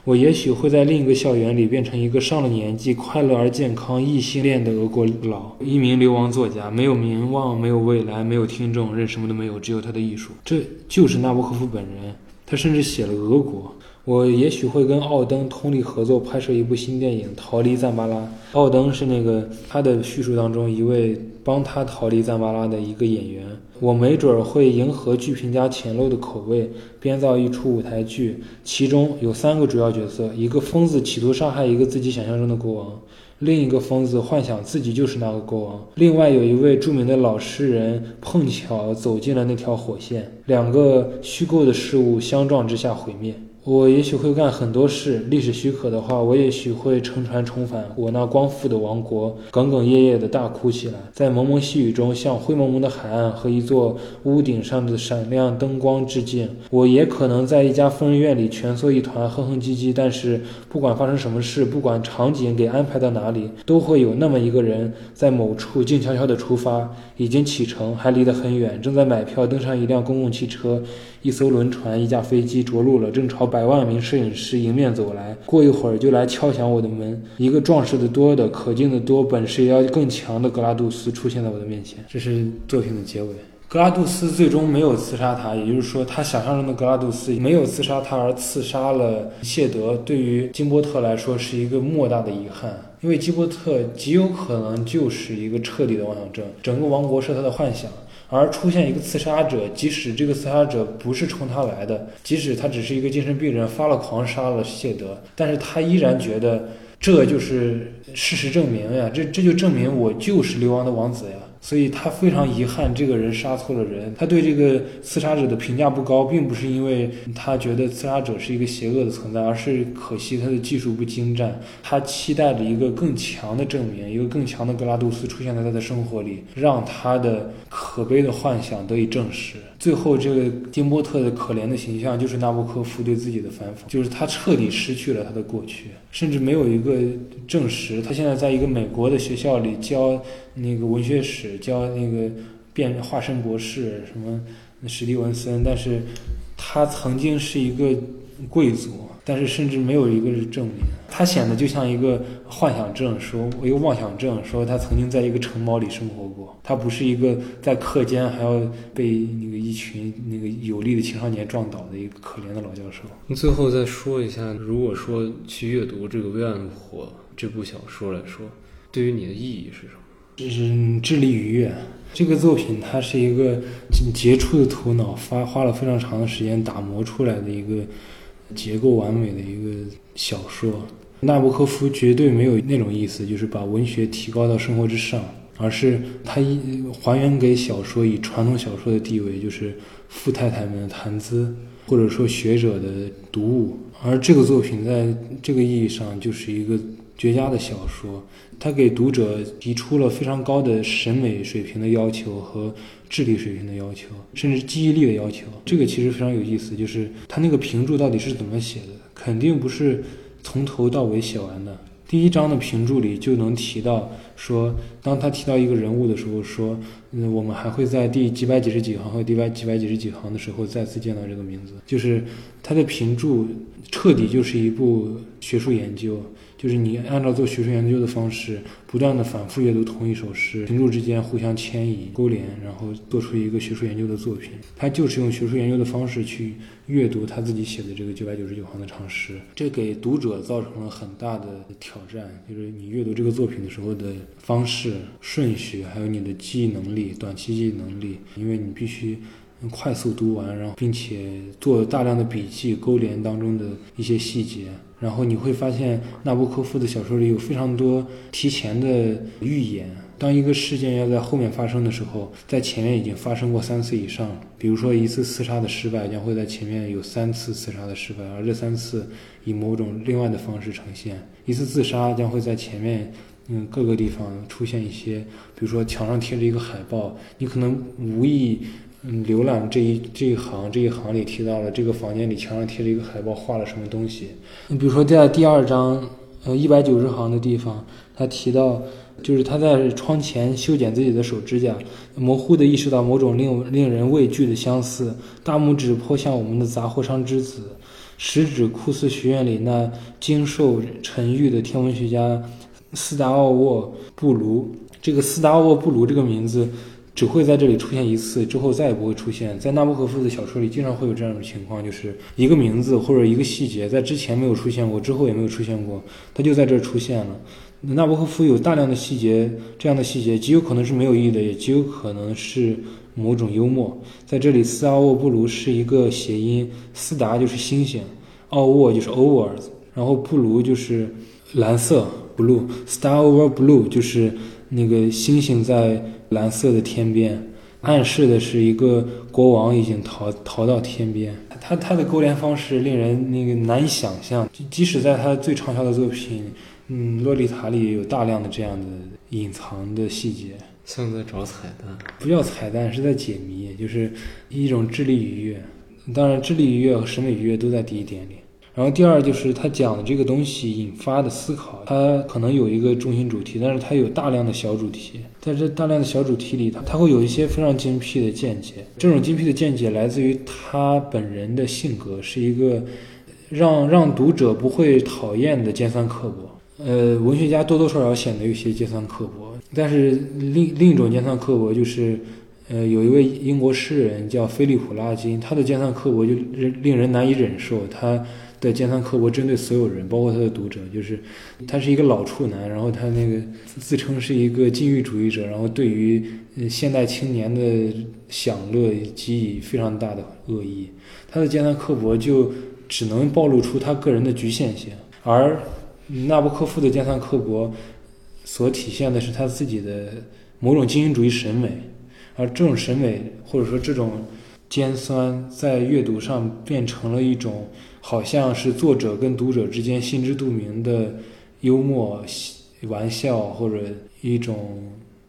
[0.04, 10.32] 我也许会在另一个校园里变成一个上了年纪、快乐而健康、异性恋的俄国佬，一名流亡作家，没有名望，没有未来，没有听众，任什么都没有，只有他的艺术。
[10.44, 12.14] 这就是纳博科夫本人。
[12.44, 13.74] 他甚至写了俄国。
[14.04, 18.16] 我也许会跟奥登通力合作拍摄一部新电影《逃离赞巴拉》。
[18.50, 23.44] 奥登是那个他的叙述当中一位帮他逃离赞巴拉的一个演员。
[23.78, 33.00] 我没准儿会迎合剧评家浅陋的口味，编造一出舞台剧，其中有三个主要角色：一个疯子企图杀害一个自己想象中的国王。
[33.38, 43.32] 另一个疯子幻想自己就是那个国王，另外有一位著名的老诗人碰巧走进了那条火线，两个虚构的事物相撞之下毁灭。
[43.64, 56.48] 我也许会干很多事，历史许可的话，我也许会乘船重返我那光复的王国，哽哽咽咽地大哭起来，在蒙蒙细雨中向灰蒙蒙的海岸和一座屋顶上的闪亮灯光致敬。
[56.70, 59.92] 我也可能在一家疯人院里蜷缩一团，哼哼唧唧。
[59.94, 70.82] 但是不管发生什么事，不管场景给安排到哪里，都会有那么一个人在某处静悄悄地出发，已经启程，还离得很远，正在买票登上一辆公共汽车。
[71.22, 75.36] 一艘轮船，一架飞机着陆了，正朝百万名摄影师迎面走来。
[75.46, 77.22] 过一会儿就来敲响我的门。
[77.38, 82.04] 一个壮实的多的、可敬的多、本事也要更强的格拉杜斯出现在我的面前。
[82.08, 83.28] 这是作品的结尾。
[83.68, 89.96] 格拉杜斯最终没有刺杀他，也就是说，他想象中的格拉杜斯没有刺杀他，而刺杀了谢德。
[90.04, 97.90] 对于金波特来说，是一个莫大的遗憾，因为金波特极有可能就是一个彻底的妄想症，整个王国是他的幻想。
[98.32, 111.36] 而出现一个刺杀者，即使这个刺杀者不是冲他来的，即使他只是一个精神病人发了狂杀了谢德，但是他依然觉得这就是事实证明呀，这这就证明我就是流亡的王子呀。
[111.64, 114.12] 所以他非常遗憾，这个人杀错了人。
[114.18, 121.58] 他对这个刺杀者的评价不高，并不是因为他觉得刺杀者是一个邪恶的存在，而是可惜他的技术不精湛。
[121.80, 129.54] 他期待着一个更强的证明，一个更强的格拉杜斯出现在他的生活里，让他的可悲的幻想得以证实。
[129.82, 137.00] 最后，这个丁波特的可怜的形象就是纳博科夫对自己的反讽，就是他彻底失去了他的过去，甚至没有一个
[137.48, 138.00] 证实。
[138.00, 140.22] 他现在在一个美国的学校里教
[140.54, 142.30] 那个文学史，教那个
[142.72, 144.40] 变化身博士，什么
[144.86, 146.00] 史蒂文森，但是
[146.56, 147.92] 他曾经是一个
[148.48, 149.08] 贵族。
[149.24, 150.76] 但是甚至没有一个是证明，
[151.08, 158.60] 他显得就像一个幻想症，说一个妄想症，说他曾经在一个城堡里生活过，他不是一个在课间还要
[158.92, 159.10] 被
[159.40, 163.02] 那个一群那个有力的青少年撞倒的一个可怜的老教授。
[163.28, 167.04] 你最后再说一下，如果说去阅读这个《微暗火》
[167.36, 168.44] 这部小说来说，
[168.90, 170.00] 对于你的意义是什么？
[170.34, 171.72] 就是致力愉悦。
[172.12, 173.56] 这个作品它是一个
[174.12, 177.84] 杰出的头脑发花了非常长的时间打磨出来的一个。
[178.54, 180.72] 结构完美的一个小说，
[181.20, 185.22] 纳博科夫绝对没有那种意思，就是把文学提高到生活之上，
[185.56, 189.76] 而是他一还原给小说以传统小说的地位，就是
[190.08, 191.54] 富太太们的谈资，
[191.86, 192.88] 或者说学者的
[193.30, 193.78] 读物。
[194.04, 196.76] 而这个作品在这个意义上就是一个
[197.16, 198.24] 绝佳的小说，
[198.58, 202.74] 它给读者提出了非常高的审美水平的要求和。
[203.12, 206.74] 智力水平的要求，甚至记忆力的要求，这个其实非常有意思。
[206.74, 208.86] 就是他那个评注到底是怎么写的？
[209.14, 210.02] 肯定不是
[210.42, 211.78] 从头到尾写完的。
[212.08, 221.74] 第一章的评注里就能提到，说当他提到一个人物的时候，说，嗯，我们还会在第几百几十几行和第百几百几十几行的时候再次见到这个名字。
[221.86, 222.24] 就是
[222.62, 223.46] 他的评注
[223.90, 226.18] 彻底就是一部学术研究。
[226.62, 234.52] 就是你按照做学术研究的方式，不断的反复阅读同一首诗，评注之间互相牵引勾连，然后做出一个学术研究的作品。
[234.76, 236.54] 他就是用学术研究的方式去
[236.86, 242.44] 阅读他自己写的这个九百九十九行的长诗，这给读者造成了很大的挑战。
[242.48, 249.18] 就是你阅读这个作品的时候的方式、顺序，还有你的记忆能力、短期记忆能力，因为你必须
[249.70, 254.66] 快速读完，然后并且做大量的笔记，勾连当中的一些细节。
[254.98, 259.90] 然后你会发现，纳博科夫的小说里有非常多提前的预言。
[260.16, 264.30] 当一个事件要在后面发生的时候，在前面已经发生过三次以上。
[264.56, 269.10] 比如说，一次刺杀的失败将会在前面有三次刺杀的失败，而这三次
[269.44, 271.20] 以某种另外的方式呈现。
[271.46, 273.12] 一次自杀将会在前面，
[273.48, 275.18] 嗯，各个地方出现一些，
[275.56, 278.60] 比如说墙上贴着一个海报，你可能无意。
[279.04, 284.28] 嗯，浏览这一这一行这一行里提到了这个房间里墙上贴着一个海报，画了什么东西？
[284.68, 286.08] 你比如说在第二章，
[286.44, 287.84] 呃，一百九十行的地方，
[288.14, 288.80] 他提到
[289.20, 291.76] 就是他在窗前修剪自己的手指甲，
[292.14, 295.12] 模糊地意识到某种令令人畏惧的相似。
[295.42, 297.62] 大拇指颇像我们的杂货商之子，
[298.18, 299.90] 食指酷似学院里那
[300.20, 302.40] 经受沉郁的天文学家
[302.94, 304.70] 斯达奥沃布卢。
[305.00, 306.68] 这个斯达奥沃布卢这个名字。
[307.14, 309.58] 只会在这里出现一次，之后再也不会出现。
[309.58, 316.02] 在纳博科夫的小说里，经常会有这样的情况，就是一个名字或者一个细节在之前没有出现过，之后也没有出现过，
[316.32, 317.38] 它就在这儿出现了。
[317.82, 322.76] 纳博科夫有大量的细节，这样的细节极有可能是没有意义的，也极有可能是
[323.14, 324.00] 某种幽默。
[324.24, 328.00] 在这里，斯阿沃布鲁是一个谐音，斯达就是星星，
[328.48, 331.14] 奥沃就是 overs，然后布鲁就是
[331.52, 332.06] 蓝色
[332.38, 334.32] blue，star over blue 就是
[334.70, 336.02] 那个星星在。
[336.32, 337.40] 蓝色的天边，
[337.82, 341.34] 暗示的是一个国王已经逃逃到天边。
[341.60, 346.44] 他他的勾连方式令人那个难以想象，即使在他最畅销的作品，
[346.88, 348.86] 嗯，《洛丽塔》里有大量的这样的
[349.30, 350.48] 隐藏的细节，
[350.84, 351.96] 像在找彩蛋。
[352.18, 354.12] 不叫彩蛋，是在解谜，就是
[354.48, 355.62] 一种智力愉悦。
[356.12, 358.34] 当然，智力愉悦和审美愉悦都在第一点里。
[358.74, 368.76] 然后第二就是他讲的这个东西引发的思考，它可能有一个中心主题，但是它有大量的小主题，在这大量的小主题里，它它会有一些非常精辟的见解。
[368.96, 372.82] 这种精辟的见解来自于他本人的性格，是一个
[373.50, 376.58] 让让读者不会讨厌的尖酸刻薄。
[376.82, 382.18] 呃，文学家多多少少显得有些尖酸刻薄，但是另另一种尖酸刻薄就是，
[382.70, 386.32] 呃，有一位英国诗人叫菲利普拉金，他的尖酸刻薄就
[386.80, 387.86] 令人难以忍受。
[387.90, 388.24] 他。
[388.62, 391.18] 的尖酸刻薄针对所有人，包括他的读者，就是
[391.66, 396.24] 他是一个老处男，然后他那个自称是一个禁欲主义者，然后对于
[396.70, 397.92] 现代青年的
[398.28, 400.90] 享乐给予非常大的恶意。
[401.28, 402.52] 他的尖酸刻薄就
[402.88, 404.92] 只能暴露出他个人的局限性，
[405.24, 405.60] 而
[406.06, 407.74] 纳博科夫的尖酸刻薄
[408.44, 410.12] 所体现的是他自己的
[410.60, 411.68] 某种精英主义审美，
[412.36, 414.12] 而这种审美或者说这种
[414.72, 417.68] 尖酸在阅读上变成了一种。
[418.04, 421.14] 好像是作者跟读者之间心知肚明的
[421.60, 422.20] 幽默
[422.88, 423.76] 玩笑，或者
[424.22, 424.82] 一种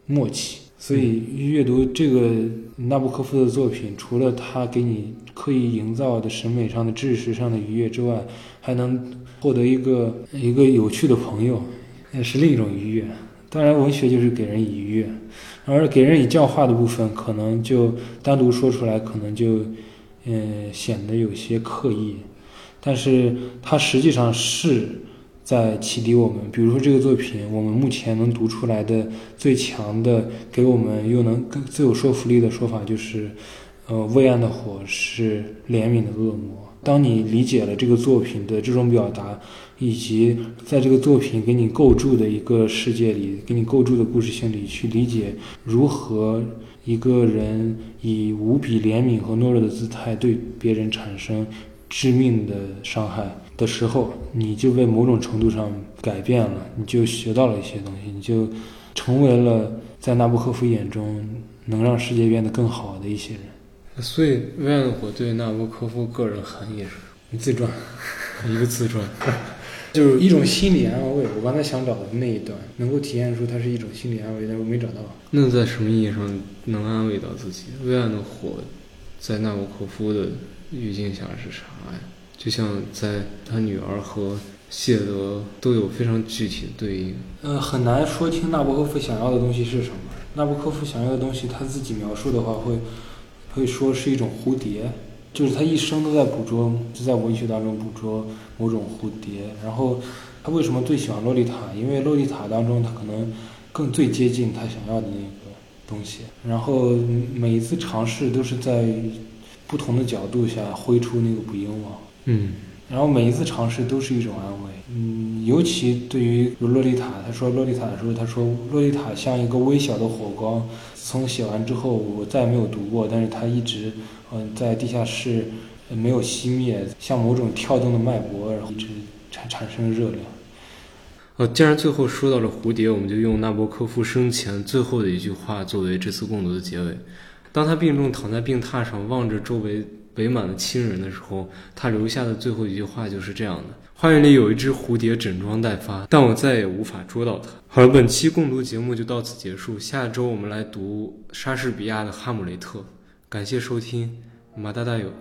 [0.06, 0.62] 默契。
[0.76, 2.32] 所以阅读这个
[2.76, 8.26] 纳布科夫的作品，除了他给你刻意营造的审美上的、知识上的愉悦之外，
[8.60, 11.62] 还能获得一个一个有趣的朋友，
[12.12, 13.04] 也是另一种愉悦。
[13.48, 15.08] 当然，文学就是给人以愉悦，
[15.66, 19.60] 而给人以教化的部分，可能就单独说出来，可能就
[20.24, 22.16] 嗯显得有些刻意。
[22.80, 24.88] 但是它实际上是
[25.42, 29.06] 在启迪我们，比如说这个作品，我们目前能读出来的
[29.38, 33.30] 最强的，给我们又能更最有说服力的说法就是，
[33.88, 36.68] 呃，未暗的火是怜悯的恶魔。
[36.82, 39.40] 当你理解了这个作品的这种表达，
[39.78, 46.42] 以及在这个作品给你构筑的一个世界里，给你构筑的故事性里去理解如何
[46.84, 51.46] 一个人以无比怜悯和懦弱的姿态对别人产生。
[51.90, 53.24] 致命的伤害
[53.56, 55.70] 的时候，你就被某种程度上
[56.02, 58.48] 改变了，你就学到了一些东西，你就
[58.96, 61.24] 成为了在纳博科夫眼中
[61.66, 64.02] 能让世界变得更好的一些人。
[64.02, 67.70] 所以，微暗的火对纳博科夫个人含义是自传，
[68.48, 69.04] 一个自传，
[69.94, 71.24] 就是一种心理安慰。
[71.36, 75.00] 我刚才想找的那一段，能够体现出它是一种心理安慰，但是我没找到。
[75.30, 77.64] 那在什么意义上能安慰到自己？
[77.84, 78.58] 微暗的火
[79.18, 80.28] 在纳博科夫的。
[80.72, 82.00] 语境下是啥呀？
[82.36, 84.36] 就像在他女儿和
[84.68, 87.14] 谢德都有非常具体的对应。
[87.42, 89.96] 呃，很难说清纳博科夫想要的东西是什么。
[90.34, 92.78] 纳博科夫想要的东西，他自己描述的话会
[93.54, 94.90] 会说是一种蝴蝶，
[95.34, 98.26] 就是他一生都在捕捉，就在文学当中捕捉
[98.56, 99.42] 某种蝴蝶。
[99.62, 100.00] 然后
[100.42, 101.54] 他为什么最喜欢洛丽塔？
[101.76, 103.30] 因为洛丽塔当中他可能
[103.72, 105.54] 更最接近他想要的那个
[105.86, 106.20] 东西。
[106.48, 106.92] 然后
[107.34, 108.88] 每一次尝试都是在。
[109.66, 111.92] 不同的角度下挥出那个捕蝇网，
[112.26, 112.52] 嗯，
[112.88, 120.68] 然后每一次尝试都是一种安慰，嗯，尤其对于洛丽塔，他说洛丽塔的时候，他说洛丽塔像一个微小的火光，
[121.06, 123.92] 从写完之后我再也没有读过，但是它一直，
[124.32, 125.44] 嗯，在地下室
[125.90, 128.86] 没有熄灭，像某种跳动的脉搏，然后一直
[129.30, 130.22] 产产生热量。
[131.36, 136.96] 呃，既然最后说到了蝴蝶，我们就用纳博科夫生前最后的一句话作为这次共读的结尾。
[137.52, 143.64] 当他病重躺在病榻上，望着周围围满的亲人的时候，他留下的最后一句话就是这样的
[143.96, 149.78] ：“花园里有一只蝴蝶整装待发，但我再也无法捉到它。”好了，本期共读节目就到此结束。
[149.78, 152.78] 下周我们来读莎士比亚的《哈姆雷特》。
[153.28, 154.18] 感谢收听，
[154.56, 155.12] 马大大有。